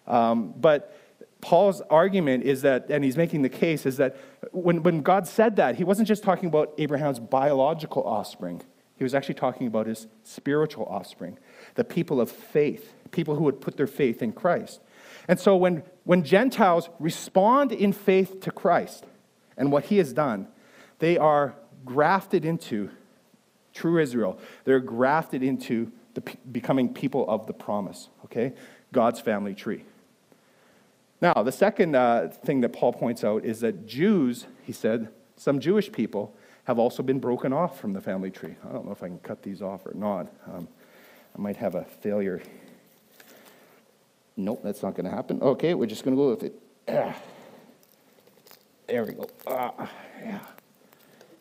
Um, 0.08 0.54
but 0.58 0.96
Paul's 1.42 1.82
argument 1.82 2.44
is 2.44 2.64
that, 2.64 2.88
and 2.90 3.04
he's 3.04 3.16
making 3.16 3.44
the 3.44 3.50
case, 3.50 3.86
is 3.86 3.98
that 3.98 4.18
when, 4.52 4.84
when 4.84 5.02
God 5.02 5.28
said 5.28 5.58
that, 5.58 5.76
he 5.76 5.84
wasn't 5.84 6.08
just 6.08 6.24
talking 6.24 6.50
about 6.50 6.74
Abraham's 6.78 7.20
biological 7.20 8.04
offspring, 8.04 8.62
he 8.98 9.04
was 9.04 9.14
actually 9.14 9.36
talking 9.36 9.68
about 9.68 9.88
his 9.88 10.08
spiritual 10.24 10.86
offspring, 10.86 11.38
the 11.76 11.86
people 11.86 12.20
of 12.20 12.30
faith, 12.30 12.94
people 13.12 13.36
who 13.36 13.44
would 13.44 13.62
put 13.62 13.78
their 13.78 13.88
faith 13.88 14.22
in 14.22 14.34
Christ. 14.34 14.82
And 15.30 15.40
so 15.40 15.56
when, 15.56 15.84
when 16.06 16.24
Gentiles 16.24 16.90
respond 17.00 17.72
in 17.72 17.94
faith 17.94 18.42
to 18.42 18.52
Christ 18.52 19.06
and 19.56 19.72
what 19.72 19.86
he 19.86 20.00
has 20.00 20.12
done, 20.12 20.48
they 20.98 21.20
are 21.20 21.54
grafted 21.86 22.44
into 22.44 22.90
true 23.72 24.00
Israel. 24.02 24.40
They're 24.64 24.80
grafted 24.80 25.44
into 25.44 25.92
the, 26.16 26.24
becoming 26.52 26.92
people 26.92 27.30
of 27.30 27.46
the 27.46 27.54
promise, 27.54 28.10
okay? 28.26 28.54
God's 28.92 29.22
family 29.22 29.54
tree. 29.54 29.86
Now, 31.22 31.44
the 31.44 31.52
second 31.52 31.96
uh, 31.96 32.30
thing 32.30 32.62
that 32.62 32.74
Paul 32.74 32.94
points 32.94 33.24
out 33.24 33.46
is 33.46 33.60
that 33.60 33.86
Jews, 33.86 34.48
he 34.64 34.72
said, 34.72 35.10
some 35.36 35.60
Jewish 35.60 35.92
people 35.92 36.36
have 36.64 36.80
also 36.80 37.04
been 37.04 37.20
broken 37.20 37.54
off 37.54 37.80
from 37.80 37.94
the 37.94 38.02
family 38.02 38.32
tree. 38.32 38.56
I 38.68 38.74
don't 38.74 38.84
know 38.84 38.94
if 38.94 39.04
I 39.04 39.08
can 39.08 39.20
cut 39.20 39.44
these 39.44 39.62
off 39.62 39.86
or 39.86 39.94
not. 39.94 40.26
Um, 40.48 40.68
I 41.38 41.40
might 41.40 41.58
have 41.58 41.76
a 41.76 41.84
failure 41.84 42.42
Nope, 44.40 44.62
that's 44.64 44.82
not 44.82 44.96
going 44.96 45.04
to 45.04 45.12
happen. 45.12 45.42
Okay, 45.42 45.74
we're 45.74 45.86
just 45.86 46.06
going 46.06 46.16
to 46.16 46.24
go 46.24 46.30
with 46.30 46.44
it. 46.44 46.54
Ah. 46.88 47.14
There 48.88 49.04
we 49.04 49.12
go. 49.12 49.28
Ah, 49.46 49.92
yeah. 50.24 50.40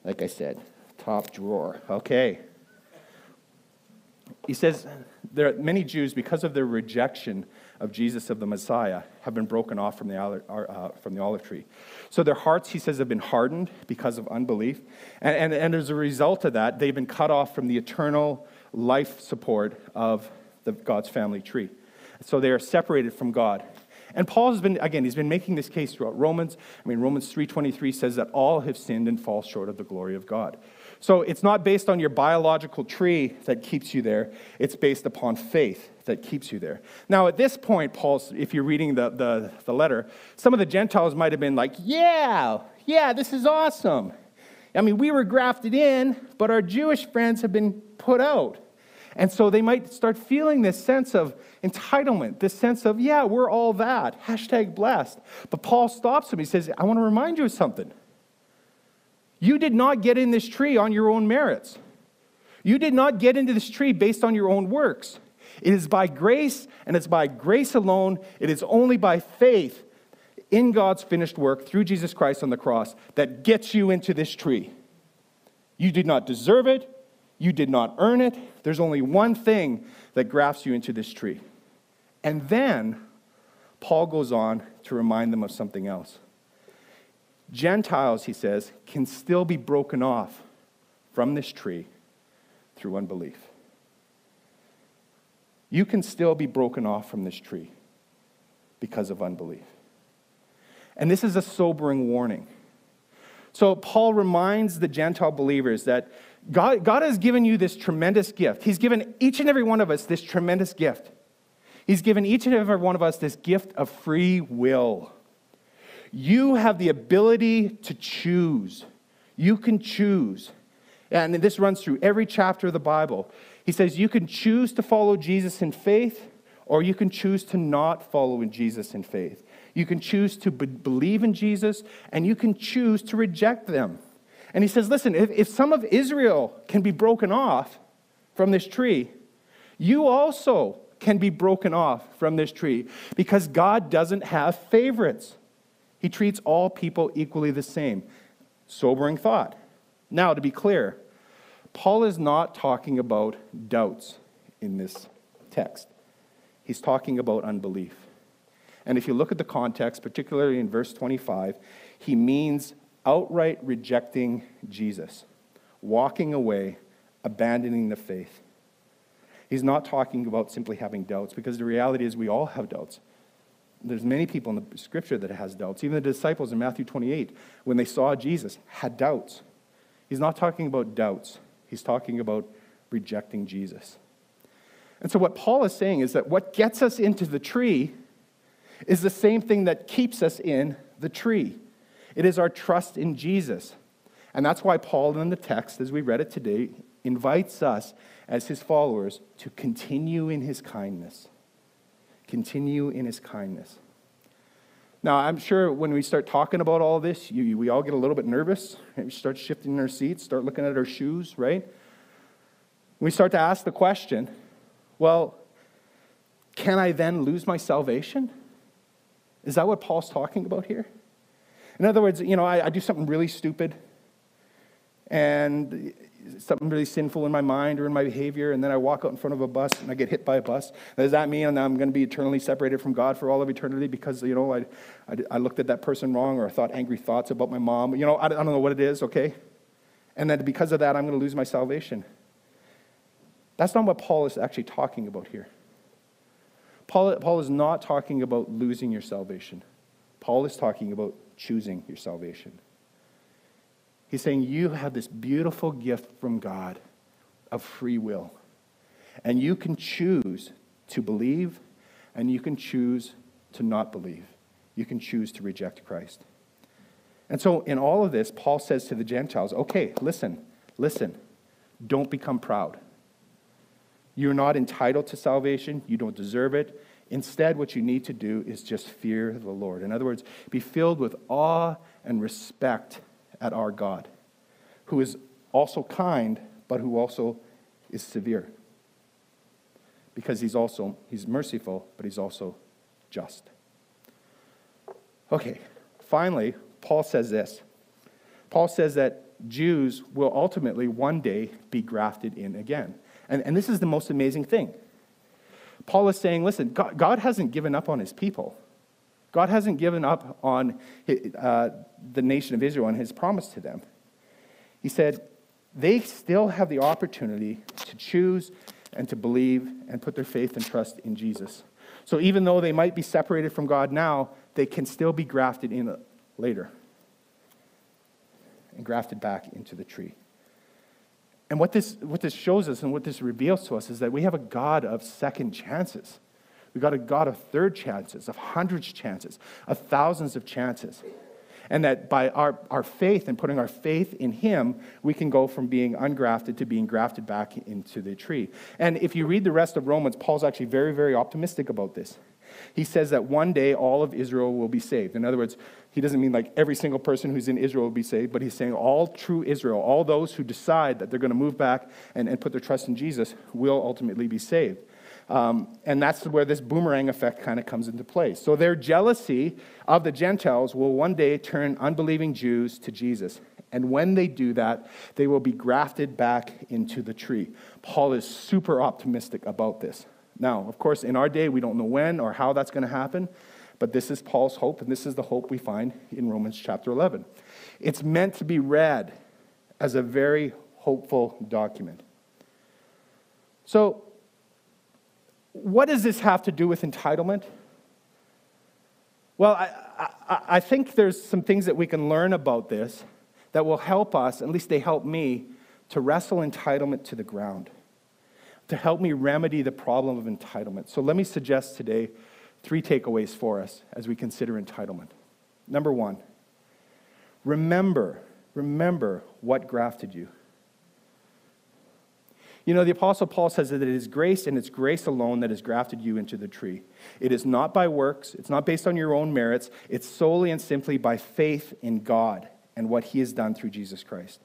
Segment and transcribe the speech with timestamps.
[0.04, 0.61] Like I said,
[0.98, 1.80] top drawer.
[1.88, 2.40] Okay.
[4.48, 4.84] He says
[5.32, 7.46] there are many Jews, because of their rejection
[7.78, 11.44] of Jesus of the Messiah, have been broken off from the, uh, from the olive
[11.44, 11.66] tree.
[12.11, 14.80] So their hearts, he says, have been hardened because of unbelief.
[15.20, 18.48] And, and, and as a result of that, they've been cut off from the eternal
[18.72, 20.28] life support of
[20.64, 21.68] the, God's family tree.
[22.24, 23.62] So they are separated from God.
[24.14, 26.57] And Paul has been, again, he's been making this case throughout Romans.
[26.85, 30.14] I mean, Romans 3.23 says that all have sinned and fall short of the glory
[30.14, 30.57] of God.
[31.00, 34.33] So it's not based on your biological tree that keeps you there.
[34.59, 36.81] It's based upon faith that keeps you there.
[37.09, 40.66] Now, at this point, Paul, if you're reading the, the, the letter, some of the
[40.66, 44.12] Gentiles might have been like, yeah, yeah, this is awesome.
[44.74, 48.59] I mean, we were grafted in, but our Jewish friends have been put out.
[49.18, 53.50] And so they might start feeling this sense of entitlement, this sense of, yeah, we're
[53.50, 55.18] all that, hashtag blessed.
[55.50, 56.38] But Paul stops him.
[56.38, 57.92] He says, I want to remind you of something.
[59.40, 61.78] You did not get in this tree on your own merits.
[62.62, 65.18] You did not get into this tree based on your own works.
[65.62, 68.20] It is by grace, and it's by grace alone.
[68.38, 69.83] It is only by faith
[70.52, 74.33] in God's finished work through Jesus Christ on the cross that gets you into this
[74.35, 74.70] tree.
[75.76, 76.88] You did not deserve it.
[77.38, 78.37] You did not earn it.
[78.64, 81.40] There's only one thing that grafts you into this tree.
[82.24, 83.01] And then
[83.81, 86.18] Paul goes on to remind them of something else.
[87.51, 90.42] Gentiles, he says, can still be broken off
[91.12, 91.87] from this tree
[92.77, 93.38] through unbelief.
[95.70, 97.70] You can still be broken off from this tree
[98.81, 99.64] because of unbelief.
[100.96, 102.46] And this is a sobering warning.
[103.53, 106.12] So, Paul reminds the Gentile believers that
[106.50, 108.62] God, God has given you this tremendous gift.
[108.62, 111.11] He's given each and every one of us this tremendous gift.
[111.87, 115.12] He's given each and every one of us this gift of free will.
[116.11, 118.84] You have the ability to choose.
[119.37, 120.50] You can choose.
[121.11, 123.30] And this runs through every chapter of the Bible.
[123.64, 126.30] He says you can choose to follow Jesus in faith,
[126.66, 129.42] or you can choose to not follow in Jesus in faith.
[129.74, 133.98] You can choose to be- believe in Jesus, and you can choose to reject them.
[134.54, 137.78] And he says, listen, if, if some of Israel can be broken off
[138.34, 139.11] from this tree,
[139.76, 145.37] you also can be broken off from this tree because God doesn't have favorites.
[145.98, 148.02] He treats all people equally the same.
[148.66, 149.56] Sobering thought.
[150.11, 150.96] Now, to be clear,
[151.72, 153.37] Paul is not talking about
[153.68, 154.16] doubts
[154.61, 155.06] in this
[155.50, 155.88] text,
[156.64, 157.94] he's talking about unbelief.
[158.84, 161.58] And if you look at the context, particularly in verse 25,
[161.98, 162.72] he means
[163.09, 165.25] outright rejecting Jesus,
[165.81, 166.77] walking away,
[167.25, 168.42] abandoning the faith.
[169.49, 173.01] He's not talking about simply having doubts, because the reality is we all have doubts.
[173.83, 175.83] There's many people in the scripture that has doubts.
[175.83, 179.40] Even the disciples in Matthew 28, when they saw Jesus, had doubts.
[180.09, 181.38] He's not talking about doubts.
[181.66, 182.47] He's talking about
[182.90, 183.97] rejecting Jesus.
[185.01, 187.94] And so what Paul is saying is that what gets us into the tree
[188.87, 191.57] is the same thing that keeps us in the tree.
[192.18, 193.76] It is our trust in Jesus.
[194.35, 196.70] And that's why Paul, in the text, as we read it today,
[197.04, 197.94] invites us
[198.26, 201.28] as his followers to continue in his kindness.
[202.26, 203.78] Continue in his kindness.
[205.00, 207.96] Now, I'm sure when we start talking about all this, you, we all get a
[207.96, 208.78] little bit nervous.
[208.96, 211.64] We start shifting our seats, start looking at our shoes, right?
[212.98, 214.28] We start to ask the question
[214.98, 215.37] well,
[216.57, 218.33] can I then lose my salvation?
[219.44, 220.87] Is that what Paul's talking about here?
[221.78, 223.74] In other words, you know, I, I do something really stupid
[225.10, 225.94] and
[226.38, 229.10] something really sinful in my mind or in my behavior, and then I walk out
[229.10, 230.72] in front of a bus and I get hit by a bus.
[230.96, 233.86] Does that mean I'm going to be eternally separated from God for all of eternity
[233.86, 234.66] because, you know, I,
[235.08, 237.94] I, I, looked at that person wrong or I thought angry thoughts about my mom?
[237.94, 239.34] You know, I, I don't know what it is, okay?
[240.16, 242.04] And then because of that, I'm going to lose my salvation.
[243.56, 245.48] That's not what Paul is actually talking about here.
[246.86, 249.62] Paul, Paul is not talking about losing your salvation.
[250.20, 252.59] Paul is talking about choosing your salvation.
[254.09, 256.81] He's saying you have this beautiful gift from God
[257.51, 258.33] of free will.
[259.24, 260.53] And you can choose
[260.88, 261.61] to believe,
[262.14, 263.14] and you can choose
[263.53, 264.24] to not believe.
[264.74, 266.24] You can choose to reject Christ.
[267.31, 270.44] And so, in all of this, Paul says to the Gentiles, okay, listen,
[270.79, 271.18] listen,
[271.87, 272.79] don't become proud.
[274.14, 276.83] You're not entitled to salvation, you don't deserve it.
[277.11, 279.83] Instead, what you need to do is just fear the Lord.
[279.83, 283.01] In other words, be filled with awe and respect
[283.40, 284.09] at our God,
[284.87, 285.16] who is
[285.53, 287.38] also kind, but who also
[287.90, 288.51] is severe.
[290.14, 292.57] Because he's also he's merciful, but he's also
[293.11, 293.51] just.
[295.31, 295.59] Okay,
[296.01, 297.62] finally, Paul says this.
[298.51, 302.94] Paul says that Jews will ultimately one day be grafted in again.
[303.29, 304.75] And, and this is the most amazing thing.
[305.88, 308.55] Paul is saying, listen, God, God hasn't given up on his people.
[309.33, 310.79] God hasn't given up on
[311.37, 311.70] uh,
[312.12, 313.81] the nation of Israel and his promise to them.
[314.83, 315.22] He said,
[315.74, 318.53] they still have the opportunity to choose
[318.92, 321.62] and to believe and put their faith and trust in Jesus.
[322.05, 325.72] So even though they might be separated from God now, they can still be grafted
[325.72, 325.96] in
[326.37, 326.70] later
[328.77, 330.14] and grafted back into the tree.
[331.50, 334.12] And what this, what this shows us and what this reveals to us is that
[334.12, 336.18] we have a God of second chances.
[336.74, 341.02] We've got a God of third chances, of hundreds chances, of thousands of chances.
[341.70, 345.46] And that by our, our faith and putting our faith in Him, we can go
[345.46, 348.48] from being ungrafted to being grafted back into the tree.
[348.78, 352.16] And if you read the rest of Romans, Paul's actually very, very optimistic about this.
[352.74, 355.14] He says that one day all of Israel will be saved.
[355.14, 355.56] In other words,
[355.90, 358.55] he doesn't mean like every single person who's in Israel will be saved, but he's
[358.55, 362.29] saying all true Israel, all those who decide that they're going to move back and,
[362.29, 364.79] and put their trust in Jesus, will ultimately be saved.
[365.29, 368.35] Um, and that's where this boomerang effect kind of comes into play.
[368.35, 373.40] So their jealousy of the Gentiles will one day turn unbelieving Jews to Jesus.
[373.70, 377.51] And when they do that, they will be grafted back into the tree.
[377.83, 380.07] Paul is super optimistic about this.
[380.38, 382.88] Now, of course, in our day, we don't know when or how that's going to
[382.88, 383.29] happen,
[383.78, 386.90] but this is Paul's hope, and this is the hope we find in Romans chapter
[386.90, 387.24] 11.
[387.80, 389.12] It's meant to be read
[389.80, 392.02] as a very hopeful document.
[393.64, 394.02] So,
[395.52, 397.44] what does this have to do with entitlement?
[399.36, 399.70] Well, I,
[400.28, 403.04] I, I, think there's some things that we can learn about this
[403.52, 405.46] that will help us, at least they help me,
[405.90, 407.70] to wrestle entitlement to the ground
[408.68, 410.88] to help me remedy the problem of entitlement.
[410.88, 412.10] So let me suggest today
[412.62, 415.09] three takeaways for us as we consider entitlement.
[415.66, 416.18] Number one,
[417.44, 418.21] remember,
[418.55, 420.29] remember what grafted you.
[422.64, 425.49] You know, the Apostle Paul says that it is grace and it's grace alone that
[425.49, 426.83] has grafted you into the tree.
[427.18, 430.61] It is not by works, it's not based on your own merits, it's solely and
[430.61, 434.42] simply by faith in God and what He has done through Jesus Christ.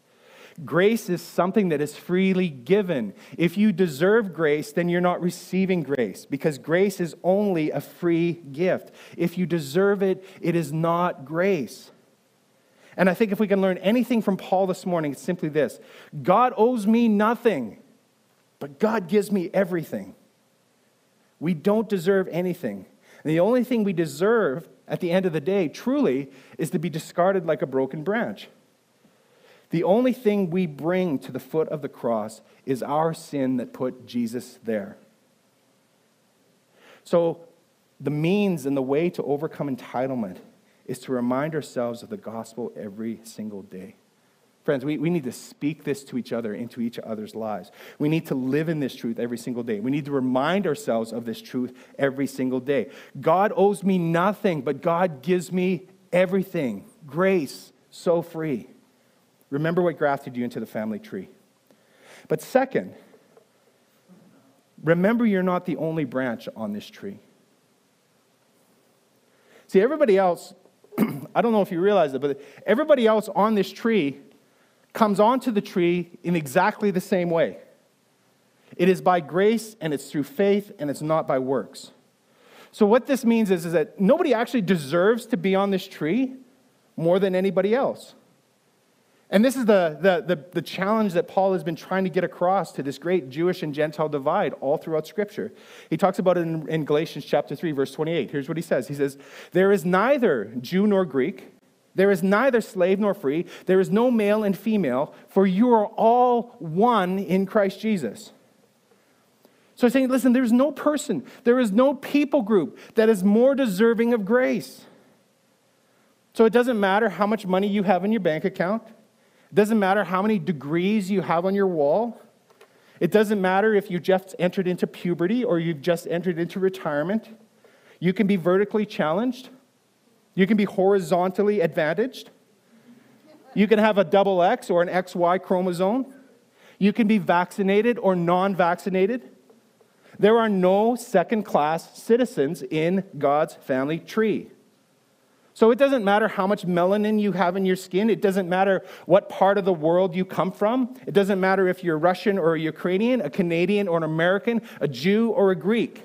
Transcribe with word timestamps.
Grace 0.63 1.09
is 1.09 1.21
something 1.21 1.69
that 1.69 1.81
is 1.81 1.95
freely 1.95 2.47
given. 2.47 3.13
If 3.37 3.57
you 3.57 3.71
deserve 3.71 4.33
grace, 4.33 4.71
then 4.71 4.87
you're 4.87 5.01
not 5.01 5.21
receiving 5.21 5.81
grace 5.81 6.25
because 6.25 6.57
grace 6.59 6.99
is 6.99 7.15
only 7.23 7.71
a 7.71 7.81
free 7.81 8.33
gift. 8.33 8.91
If 9.17 9.37
you 9.37 9.45
deserve 9.45 10.03
it, 10.03 10.23
it 10.41 10.55
is 10.55 10.71
not 10.71 11.25
grace. 11.25 11.91
And 12.95 13.09
I 13.09 13.15
think 13.15 13.31
if 13.31 13.39
we 13.39 13.47
can 13.47 13.61
learn 13.61 13.79
anything 13.79 14.21
from 14.21 14.37
Paul 14.37 14.67
this 14.67 14.85
morning, 14.85 15.13
it's 15.13 15.21
simply 15.21 15.49
this 15.49 15.79
God 16.21 16.53
owes 16.55 16.85
me 16.85 17.07
nothing, 17.07 17.79
but 18.59 18.79
God 18.79 19.07
gives 19.07 19.31
me 19.31 19.49
everything. 19.53 20.13
We 21.39 21.55
don't 21.55 21.89
deserve 21.89 22.27
anything. 22.31 22.85
And 23.23 23.31
the 23.31 23.39
only 23.39 23.63
thing 23.63 23.83
we 23.83 23.93
deserve 23.93 24.69
at 24.87 24.99
the 24.99 25.11
end 25.11 25.25
of 25.25 25.33
the 25.33 25.41
day, 25.41 25.67
truly, 25.67 26.29
is 26.57 26.69
to 26.69 26.79
be 26.79 26.89
discarded 26.89 27.45
like 27.45 27.61
a 27.61 27.67
broken 27.67 28.03
branch. 28.03 28.49
The 29.73 29.83
only 29.85 30.13
thing 30.13 30.51
we 30.51 30.67
bring 30.67 31.17
to 31.17 31.31
the 31.31 31.39
foot 31.39 31.67
of 31.69 31.81
the 31.81 31.89
cross 31.89 32.41
is 32.63 32.83
our 32.83 33.11
sin 33.11 33.57
that 33.57 33.73
put 33.73 34.05
Jesus 34.05 34.59
there. 34.63 34.97
So, 37.03 37.39
the 37.99 38.11
means 38.11 38.67
and 38.67 38.77
the 38.77 38.83
way 38.83 39.09
to 39.09 39.23
overcome 39.23 39.75
entitlement 39.75 40.37
is 40.85 40.99
to 40.99 41.11
remind 41.11 41.55
ourselves 41.55 42.03
of 42.03 42.09
the 42.09 42.17
gospel 42.17 42.71
every 42.77 43.19
single 43.23 43.63
day. 43.63 43.95
Friends, 44.63 44.85
we, 44.85 44.99
we 44.99 45.09
need 45.09 45.23
to 45.23 45.31
speak 45.31 45.83
this 45.83 46.03
to 46.03 46.19
each 46.19 46.31
other, 46.31 46.53
into 46.53 46.79
each 46.79 46.99
other's 46.99 47.33
lives. 47.33 47.71
We 47.97 48.09
need 48.09 48.27
to 48.27 48.35
live 48.35 48.69
in 48.69 48.79
this 48.79 48.93
truth 48.93 49.17
every 49.17 49.39
single 49.39 49.63
day. 49.63 49.79
We 49.79 49.89
need 49.89 50.05
to 50.05 50.11
remind 50.11 50.67
ourselves 50.67 51.11
of 51.11 51.25
this 51.25 51.41
truth 51.41 51.73
every 51.97 52.27
single 52.27 52.59
day. 52.59 52.91
God 53.19 53.51
owes 53.55 53.83
me 53.83 53.97
nothing, 53.97 54.61
but 54.61 54.83
God 54.83 55.23
gives 55.23 55.51
me 55.51 55.87
everything. 56.11 56.85
Grace, 57.07 57.73
so 57.89 58.21
free. 58.21 58.67
Remember 59.53 59.83
what 59.83 59.99
grafted 59.99 60.35
you 60.35 60.43
into 60.43 60.59
the 60.59 60.65
family 60.65 60.97
tree. 60.97 61.29
But 62.27 62.41
second, 62.41 62.95
remember 64.83 65.27
you're 65.27 65.43
not 65.43 65.67
the 65.67 65.77
only 65.77 66.05
branch 66.05 66.49
on 66.55 66.73
this 66.73 66.89
tree. 66.89 67.19
See, 69.67 69.79
everybody 69.79 70.17
else, 70.17 70.55
I 71.35 71.43
don't 71.43 71.51
know 71.51 71.61
if 71.61 71.71
you 71.71 71.79
realize 71.79 72.15
it, 72.15 72.21
but 72.21 72.41
everybody 72.65 73.05
else 73.05 73.29
on 73.35 73.53
this 73.53 73.71
tree 73.71 74.19
comes 74.91 75.19
onto 75.19 75.51
the 75.51 75.61
tree 75.61 76.09
in 76.23 76.35
exactly 76.35 76.89
the 76.89 77.01
same 77.01 77.29
way. 77.29 77.59
It 78.75 78.89
is 78.89 79.01
by 79.01 79.19
grace 79.19 79.75
and 79.79 79.93
it's 79.93 80.09
through 80.09 80.23
faith 80.23 80.71
and 80.79 80.89
it's 80.89 81.03
not 81.03 81.27
by 81.27 81.37
works. 81.37 81.91
So, 82.71 82.87
what 82.87 83.05
this 83.05 83.23
means 83.23 83.51
is, 83.51 83.67
is 83.67 83.73
that 83.73 83.99
nobody 83.99 84.33
actually 84.33 84.61
deserves 84.61 85.27
to 85.27 85.37
be 85.37 85.53
on 85.53 85.69
this 85.69 85.87
tree 85.87 86.33
more 86.97 87.19
than 87.19 87.35
anybody 87.35 87.75
else. 87.75 88.15
And 89.33 89.43
this 89.43 89.55
is 89.55 89.65
the, 89.65 89.97
the, 89.99 90.35
the, 90.35 90.45
the, 90.51 90.61
challenge 90.61 91.13
that 91.13 91.27
Paul 91.27 91.53
has 91.53 91.63
been 91.63 91.75
trying 91.75 92.03
to 92.03 92.09
get 92.11 92.23
across 92.23 92.71
to 92.73 92.83
this 92.83 92.99
great 92.99 93.29
Jewish 93.31 93.63
and 93.63 93.73
Gentile 93.73 94.07
divide 94.07 94.53
all 94.61 94.77
throughout 94.77 95.07
Scripture. 95.07 95.51
He 95.89 95.97
talks 95.97 96.19
about 96.19 96.37
it 96.37 96.41
in, 96.41 96.69
in 96.69 96.85
Galatians 96.85 97.25
chapter 97.25 97.55
3, 97.55 97.71
verse 97.71 97.91
28. 97.91 98.29
Here's 98.29 98.47
what 98.47 98.57
he 98.57 98.61
says 98.61 98.87
He 98.87 98.93
says, 98.93 99.17
There 99.51 99.71
is 99.71 99.83
neither 99.83 100.53
Jew 100.61 100.85
nor 100.85 101.03
Greek, 101.03 101.51
there 101.95 102.11
is 102.11 102.21
neither 102.21 102.61
slave 102.61 102.99
nor 102.99 103.15
free. 103.15 103.45
There 103.65 103.79
is 103.79 103.89
no 103.89 104.11
male 104.11 104.43
and 104.43 104.57
female, 104.57 105.13
for 105.27 105.47
you 105.47 105.73
are 105.73 105.87
all 105.87 106.55
one 106.59 107.17
in 107.17 107.47
Christ 107.47 107.79
Jesus. 107.79 108.31
So 109.75 109.87
he's 109.87 109.93
saying, 109.93 110.09
listen, 110.09 110.33
there's 110.33 110.51
no 110.51 110.71
person, 110.71 111.25
there 111.43 111.59
is 111.59 111.71
no 111.71 111.95
people 111.95 112.43
group 112.43 112.77
that 112.93 113.09
is 113.09 113.23
more 113.23 113.55
deserving 113.55 114.13
of 114.13 114.25
grace. 114.25 114.85
So 116.35 116.45
it 116.45 116.53
doesn't 116.53 116.79
matter 116.79 117.09
how 117.09 117.27
much 117.27 117.45
money 117.45 117.67
you 117.67 117.83
have 117.83 118.05
in 118.05 118.11
your 118.11 118.21
bank 118.21 118.45
account, 118.45 118.83
it 119.53 119.55
doesn't 119.55 119.79
matter 119.79 120.03
how 120.03 120.21
many 120.21 120.37
degrees 120.37 121.09
you 121.09 121.21
have 121.21 121.45
on 121.45 121.55
your 121.55 121.67
wall. 121.67 122.19
It 122.99 123.11
doesn't 123.11 123.39
matter 123.39 123.73
if 123.73 123.89
you 123.89 123.99
just 123.99 124.35
entered 124.37 124.67
into 124.67 124.87
puberty 124.87 125.45
or 125.45 125.59
you've 125.59 125.81
just 125.81 126.07
entered 126.07 126.37
into 126.37 126.59
retirement. 126.59 127.29
You 127.99 128.11
can 128.11 128.27
be 128.27 128.35
vertically 128.35 128.85
challenged 128.85 129.49
you 130.35 130.47
can 130.47 130.57
be 130.57 130.65
horizontally 130.65 131.61
advantaged. 131.61 132.31
You 133.53 133.67
can 133.67 133.77
have 133.79 133.97
a 133.97 134.03
double 134.03 134.41
X 134.41 134.69
or 134.69 134.81
an 134.81 134.89
XY 134.89 135.41
chromosome. 135.43 136.11
You 136.79 136.91
can 136.91 137.07
be 137.07 137.19
vaccinated 137.19 137.99
or 137.99 138.15
non 138.15 138.55
vaccinated. 138.55 139.29
There 140.17 140.37
are 140.39 140.49
no 140.49 140.95
second 140.95 141.43
class 141.43 142.01
citizens 142.01 142.63
in 142.63 143.03
God's 143.17 143.55
family 143.55 143.99
tree. 143.99 144.49
So 145.55 145.69
it 145.69 145.77
doesn't 145.77 146.03
matter 146.03 146.27
how 146.27 146.47
much 146.47 146.65
melanin 146.65 147.19
you 147.19 147.31
have 147.33 147.55
in 147.55 147.65
your 147.65 147.75
skin. 147.75 148.09
It 148.09 148.21
doesn't 148.21 148.49
matter 148.49 148.83
what 149.05 149.29
part 149.29 149.57
of 149.57 149.65
the 149.65 149.73
world 149.73 150.15
you 150.15 150.25
come 150.25 150.51
from. 150.51 150.95
It 151.05 151.13
doesn't 151.13 151.39
matter 151.39 151.67
if 151.67 151.83
you're 151.83 151.97
Russian 151.97 152.39
or 152.39 152.55
a 152.55 152.59
Ukrainian, 152.59 153.21
a 153.21 153.29
Canadian 153.29 153.87
or 153.87 153.97
an 153.97 154.03
American, 154.03 154.63
a 154.81 154.87
Jew 154.87 155.29
or 155.29 155.51
a 155.51 155.55
Greek. 155.55 156.01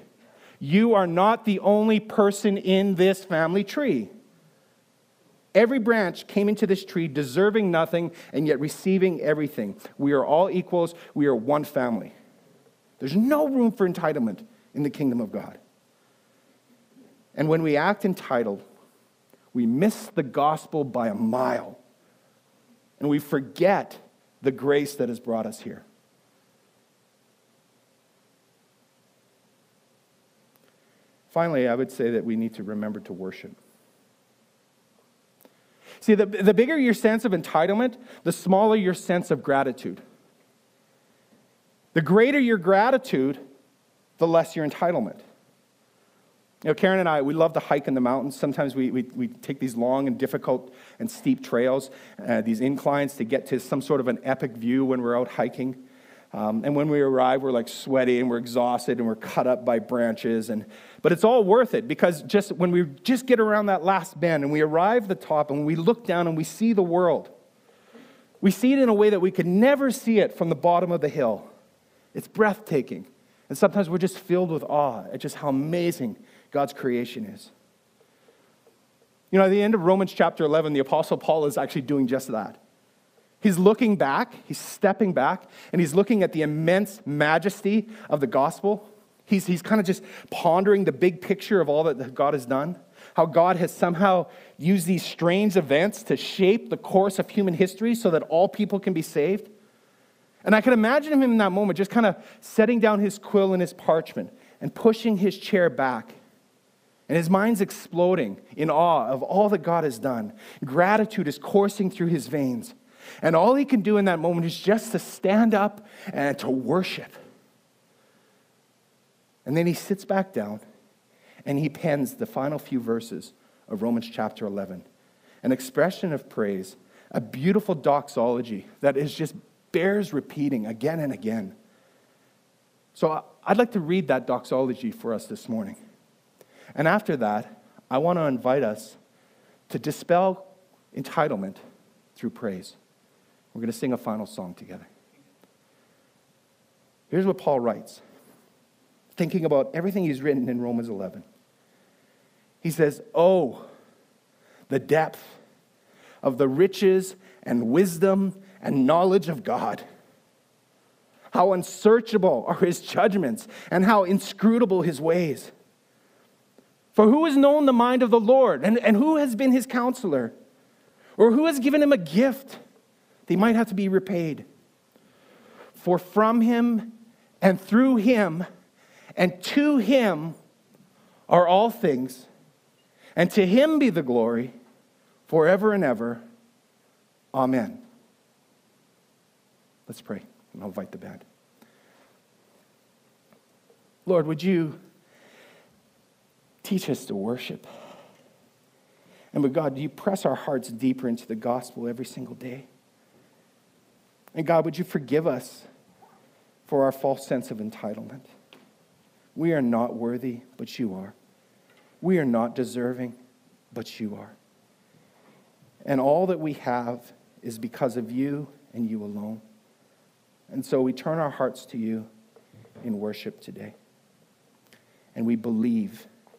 You 0.60 0.94
are 0.94 1.06
not 1.06 1.44
the 1.44 1.60
only 1.60 1.98
person 1.98 2.58
in 2.58 2.96
this 2.96 3.24
family 3.24 3.64
tree. 3.64 4.10
Every 5.54 5.78
branch 5.78 6.26
came 6.26 6.48
into 6.48 6.66
this 6.66 6.84
tree 6.84 7.08
deserving 7.08 7.70
nothing 7.70 8.12
and 8.32 8.46
yet 8.46 8.60
receiving 8.60 9.20
everything. 9.22 9.80
We 9.96 10.12
are 10.12 10.24
all 10.24 10.50
equals. 10.50 10.94
We 11.14 11.26
are 11.26 11.34
one 11.34 11.64
family. 11.64 12.12
There's 12.98 13.16
no 13.16 13.48
room 13.48 13.72
for 13.72 13.88
entitlement 13.88 14.44
in 14.74 14.82
the 14.82 14.90
kingdom 14.90 15.20
of 15.20 15.32
God. 15.32 15.58
And 17.34 17.48
when 17.48 17.62
we 17.62 17.76
act 17.76 18.04
entitled, 18.04 18.62
we 19.52 19.66
miss 19.66 20.06
the 20.06 20.22
gospel 20.22 20.84
by 20.84 21.08
a 21.08 21.14
mile. 21.14 21.78
And 23.00 23.08
we 23.08 23.18
forget 23.18 23.98
the 24.42 24.50
grace 24.50 24.94
that 24.96 25.08
has 25.08 25.20
brought 25.20 25.46
us 25.46 25.60
here. 25.60 25.84
Finally, 31.30 31.68
I 31.68 31.74
would 31.74 31.92
say 31.92 32.10
that 32.10 32.24
we 32.24 32.36
need 32.36 32.54
to 32.54 32.62
remember 32.62 33.00
to 33.00 33.12
worship. 33.12 33.52
See, 36.00 36.14
the, 36.14 36.26
the 36.26 36.54
bigger 36.54 36.78
your 36.78 36.94
sense 36.94 37.24
of 37.24 37.32
entitlement, 37.32 37.96
the 38.24 38.32
smaller 38.32 38.76
your 38.76 38.94
sense 38.94 39.30
of 39.30 39.42
gratitude. 39.42 40.00
The 41.92 42.02
greater 42.02 42.38
your 42.38 42.58
gratitude, 42.58 43.38
the 44.18 44.26
less 44.26 44.54
your 44.54 44.68
entitlement. 44.68 45.20
You 46.64 46.70
know, 46.70 46.74
Karen 46.74 46.98
and 46.98 47.08
I, 47.08 47.22
we 47.22 47.34
love 47.34 47.52
to 47.52 47.60
hike 47.60 47.86
in 47.86 47.94
the 47.94 48.00
mountains. 48.00 48.34
Sometimes 48.34 48.74
we, 48.74 48.90
we, 48.90 49.02
we 49.14 49.28
take 49.28 49.60
these 49.60 49.76
long 49.76 50.08
and 50.08 50.18
difficult 50.18 50.74
and 50.98 51.08
steep 51.08 51.44
trails, 51.44 51.90
uh, 52.26 52.40
these 52.40 52.60
inclines 52.60 53.14
to 53.14 53.24
get 53.24 53.46
to 53.46 53.60
some 53.60 53.80
sort 53.80 54.00
of 54.00 54.08
an 54.08 54.18
epic 54.24 54.52
view 54.52 54.84
when 54.84 55.00
we're 55.00 55.16
out 55.16 55.28
hiking. 55.28 55.76
Um, 56.32 56.64
and 56.64 56.74
when 56.74 56.88
we 56.88 57.00
arrive, 57.00 57.42
we're 57.42 57.52
like 57.52 57.68
sweaty 57.68 58.18
and 58.18 58.28
we're 58.28 58.38
exhausted 58.38 58.98
and 58.98 59.06
we're 59.06 59.14
cut 59.14 59.46
up 59.46 59.64
by 59.64 59.78
branches. 59.78 60.50
And, 60.50 60.66
but 61.00 61.12
it's 61.12 61.22
all 61.22 61.44
worth 61.44 61.74
it 61.74 61.86
because 61.86 62.22
just 62.22 62.50
when 62.50 62.72
we 62.72 62.86
just 63.04 63.24
get 63.26 63.38
around 63.38 63.66
that 63.66 63.84
last 63.84 64.18
bend 64.18 64.42
and 64.42 64.52
we 64.52 64.60
arrive 64.60 65.04
at 65.04 65.08
the 65.08 65.26
top 65.26 65.52
and 65.52 65.64
we 65.64 65.76
look 65.76 66.04
down 66.04 66.26
and 66.26 66.36
we 66.36 66.44
see 66.44 66.72
the 66.72 66.82
world, 66.82 67.30
we 68.40 68.50
see 68.50 68.72
it 68.72 68.80
in 68.80 68.88
a 68.88 68.94
way 68.94 69.10
that 69.10 69.20
we 69.20 69.30
could 69.30 69.46
never 69.46 69.92
see 69.92 70.18
it 70.18 70.36
from 70.36 70.48
the 70.48 70.56
bottom 70.56 70.90
of 70.90 71.02
the 71.02 71.08
hill. 71.08 71.48
It's 72.14 72.28
breathtaking. 72.28 73.06
And 73.48 73.56
sometimes 73.56 73.88
we're 73.88 73.98
just 73.98 74.18
filled 74.18 74.50
with 74.50 74.64
awe 74.64 75.04
at 75.12 75.20
just 75.20 75.36
how 75.36 75.48
amazing 75.48 76.16
God's 76.50 76.72
creation 76.72 77.26
is. 77.26 77.50
You 79.30 79.38
know, 79.38 79.44
at 79.44 79.50
the 79.50 79.62
end 79.62 79.74
of 79.74 79.82
Romans 79.82 80.12
chapter 80.12 80.44
11, 80.44 80.72
the 80.72 80.80
Apostle 80.80 81.18
Paul 81.18 81.46
is 81.46 81.58
actually 81.58 81.82
doing 81.82 82.06
just 82.06 82.28
that. 82.28 82.62
He's 83.40 83.58
looking 83.58 83.96
back, 83.96 84.34
he's 84.46 84.58
stepping 84.58 85.12
back, 85.12 85.48
and 85.72 85.80
he's 85.80 85.94
looking 85.94 86.22
at 86.22 86.32
the 86.32 86.42
immense 86.42 87.00
majesty 87.06 87.88
of 88.10 88.20
the 88.20 88.26
gospel. 88.26 88.88
He's, 89.26 89.46
he's 89.46 89.62
kind 89.62 89.80
of 89.80 89.86
just 89.86 90.02
pondering 90.30 90.84
the 90.84 90.92
big 90.92 91.20
picture 91.20 91.60
of 91.60 91.68
all 91.68 91.84
that 91.84 92.14
God 92.14 92.34
has 92.34 92.46
done, 92.46 92.78
how 93.14 93.26
God 93.26 93.56
has 93.56 93.72
somehow 93.72 94.26
used 94.56 94.86
these 94.86 95.04
strange 95.04 95.56
events 95.56 96.02
to 96.04 96.16
shape 96.16 96.70
the 96.70 96.76
course 96.76 97.18
of 97.18 97.28
human 97.28 97.54
history 97.54 97.94
so 97.94 98.10
that 98.10 98.22
all 98.22 98.48
people 98.48 98.80
can 98.80 98.92
be 98.92 99.02
saved. 99.02 99.50
And 100.44 100.54
I 100.54 100.60
can 100.60 100.72
imagine 100.72 101.12
him 101.12 101.22
in 101.22 101.36
that 101.38 101.52
moment 101.52 101.76
just 101.76 101.90
kind 101.90 102.06
of 102.06 102.16
setting 102.40 102.80
down 102.80 103.00
his 103.00 103.18
quill 103.18 103.52
and 103.52 103.60
his 103.60 103.74
parchment 103.74 104.32
and 104.60 104.74
pushing 104.74 105.18
his 105.18 105.36
chair 105.36 105.68
back. 105.68 106.14
And 107.08 107.16
his 107.16 107.30
mind's 107.30 107.60
exploding 107.60 108.38
in 108.56 108.70
awe 108.70 109.08
of 109.08 109.22
all 109.22 109.48
that 109.48 109.62
God 109.62 109.84
has 109.84 109.98
done. 109.98 110.32
Gratitude 110.64 111.26
is 111.26 111.38
coursing 111.38 111.90
through 111.90 112.08
his 112.08 112.26
veins. 112.26 112.74
And 113.22 113.34
all 113.34 113.54
he 113.54 113.64
can 113.64 113.80
do 113.80 113.96
in 113.96 114.04
that 114.04 114.18
moment 114.18 114.44
is 114.44 114.58
just 114.58 114.92
to 114.92 114.98
stand 114.98 115.54
up 115.54 115.86
and 116.12 116.38
to 116.40 116.50
worship. 116.50 117.12
And 119.46 119.56
then 119.56 119.66
he 119.66 119.72
sits 119.72 120.04
back 120.04 120.34
down 120.34 120.60
and 121.46 121.58
he 121.58 121.70
pens 121.70 122.16
the 122.16 122.26
final 122.26 122.58
few 122.58 122.80
verses 122.80 123.32
of 123.68 123.82
Romans 123.82 124.08
chapter 124.10 124.46
11 124.46 124.84
an 125.42 125.52
expression 125.52 126.12
of 126.12 126.28
praise, 126.28 126.76
a 127.12 127.20
beautiful 127.20 127.74
doxology 127.74 128.66
that 128.80 128.96
is 128.96 129.14
just 129.14 129.36
bears 129.70 130.12
repeating 130.12 130.66
again 130.66 130.98
and 130.98 131.12
again. 131.12 131.54
So 132.92 133.24
I'd 133.44 133.56
like 133.56 133.70
to 133.72 133.80
read 133.80 134.08
that 134.08 134.26
doxology 134.26 134.90
for 134.90 135.14
us 135.14 135.26
this 135.26 135.48
morning. 135.48 135.76
And 136.74 136.86
after 136.86 137.16
that, 137.16 137.62
I 137.90 137.98
want 137.98 138.18
to 138.18 138.22
invite 138.22 138.62
us 138.62 138.96
to 139.70 139.78
dispel 139.78 140.46
entitlement 140.96 141.56
through 142.14 142.30
praise. 142.30 142.76
We're 143.52 143.60
going 143.60 143.72
to 143.72 143.78
sing 143.78 143.92
a 143.92 143.98
final 143.98 144.26
song 144.26 144.54
together. 144.54 144.86
Here's 147.08 147.26
what 147.26 147.38
Paul 147.38 147.60
writes, 147.60 148.02
thinking 149.16 149.44
about 149.44 149.70
everything 149.74 150.04
he's 150.04 150.20
written 150.20 150.48
in 150.48 150.60
Romans 150.60 150.88
11. 150.88 151.24
He 152.60 152.70
says, 152.70 153.00
Oh, 153.14 153.64
the 154.68 154.78
depth 154.78 155.22
of 156.22 156.38
the 156.38 156.48
riches 156.48 157.16
and 157.42 157.68
wisdom 157.68 158.34
and 158.60 158.86
knowledge 158.86 159.28
of 159.28 159.44
God. 159.44 159.82
How 161.30 161.52
unsearchable 161.52 162.44
are 162.46 162.54
his 162.54 162.80
judgments 162.80 163.48
and 163.70 163.84
how 163.84 164.04
inscrutable 164.04 164.82
his 164.82 165.00
ways. 165.00 165.52
For 166.98 167.06
who 167.06 167.26
has 167.26 167.36
known 167.36 167.64
the 167.64 167.72
mind 167.72 168.02
of 168.02 168.10
the 168.10 168.18
Lord 168.18 168.64
and, 168.64 168.76
and 168.76 168.96
who 168.96 169.18
has 169.18 169.36
been 169.36 169.52
his 169.52 169.66
counselor? 169.66 170.32
Or 171.16 171.30
who 171.30 171.46
has 171.46 171.60
given 171.60 171.80
him 171.80 171.92
a 171.92 171.96
gift? 171.96 172.58
they 173.26 173.36
might 173.36 173.54
have 173.54 173.68
to 173.68 173.74
be 173.76 173.88
repaid. 173.88 174.44
For 175.74 176.00
from 176.00 176.40
him 176.40 176.94
and 177.40 177.60
through 177.60 177.98
him 177.98 178.44
and 179.16 179.40
to 179.44 179.76
him 179.76 180.34
are 181.28 181.46
all 181.46 181.70
things, 181.70 182.26
and 183.14 183.30
to 183.30 183.46
him 183.46 183.78
be 183.78 183.90
the 183.90 184.02
glory 184.02 184.52
forever 185.28 185.72
and 185.72 185.84
ever. 185.84 186.20
Amen. 187.32 187.80
Let's 189.86 190.00
pray, 190.00 190.22
and 190.52 190.62
I'll 190.62 190.70
invite 190.70 190.90
the 190.90 190.98
band. 190.98 191.24
Lord, 194.04 194.26
would 194.26 194.42
you 194.42 194.80
teach 196.68 196.90
us 196.90 197.06
to 197.06 197.14
worship? 197.14 197.66
And 199.32 199.42
but 199.42 199.52
God, 199.52 199.78
you 199.78 199.88
press 199.88 200.24
our 200.24 200.34
hearts 200.34 200.68
deeper 200.68 201.08
into 201.08 201.26
the 201.26 201.34
gospel 201.34 201.88
every 201.88 202.04
single 202.04 202.34
day? 202.34 202.66
And 204.34 204.46
God, 204.46 204.64
would 204.64 204.78
you 204.78 204.84
forgive 204.84 205.26
us 205.26 205.64
for 206.66 206.84
our 206.84 206.92
false 206.92 207.26
sense 207.26 207.50
of 207.50 207.58
entitlement? 207.58 208.26
We 209.34 209.52
are 209.52 209.62
not 209.62 209.94
worthy, 209.94 210.40
but 210.56 210.78
you 210.78 210.94
are. 210.94 211.14
We 212.00 212.18
are 212.18 212.24
not 212.24 212.54
deserving, 212.54 213.14
but 213.72 213.98
you 213.98 214.16
are. 214.16 214.34
And 215.86 216.00
all 216.00 216.26
that 216.26 216.40
we 216.40 216.54
have 216.54 217.12
is 217.42 217.58
because 217.58 217.96
of 217.96 218.10
you 218.10 218.48
and 218.74 218.88
you 218.88 219.02
alone. 219.02 219.40
And 220.50 220.64
so 220.64 220.80
we 220.80 220.92
turn 220.92 221.18
our 221.18 221.30
hearts 221.30 221.64
to 221.66 221.78
you 221.78 222.06
in 222.84 222.98
worship 222.98 223.40
today. 223.40 223.74
And 225.14 225.24
we 225.26 225.36
believe 225.36 226.06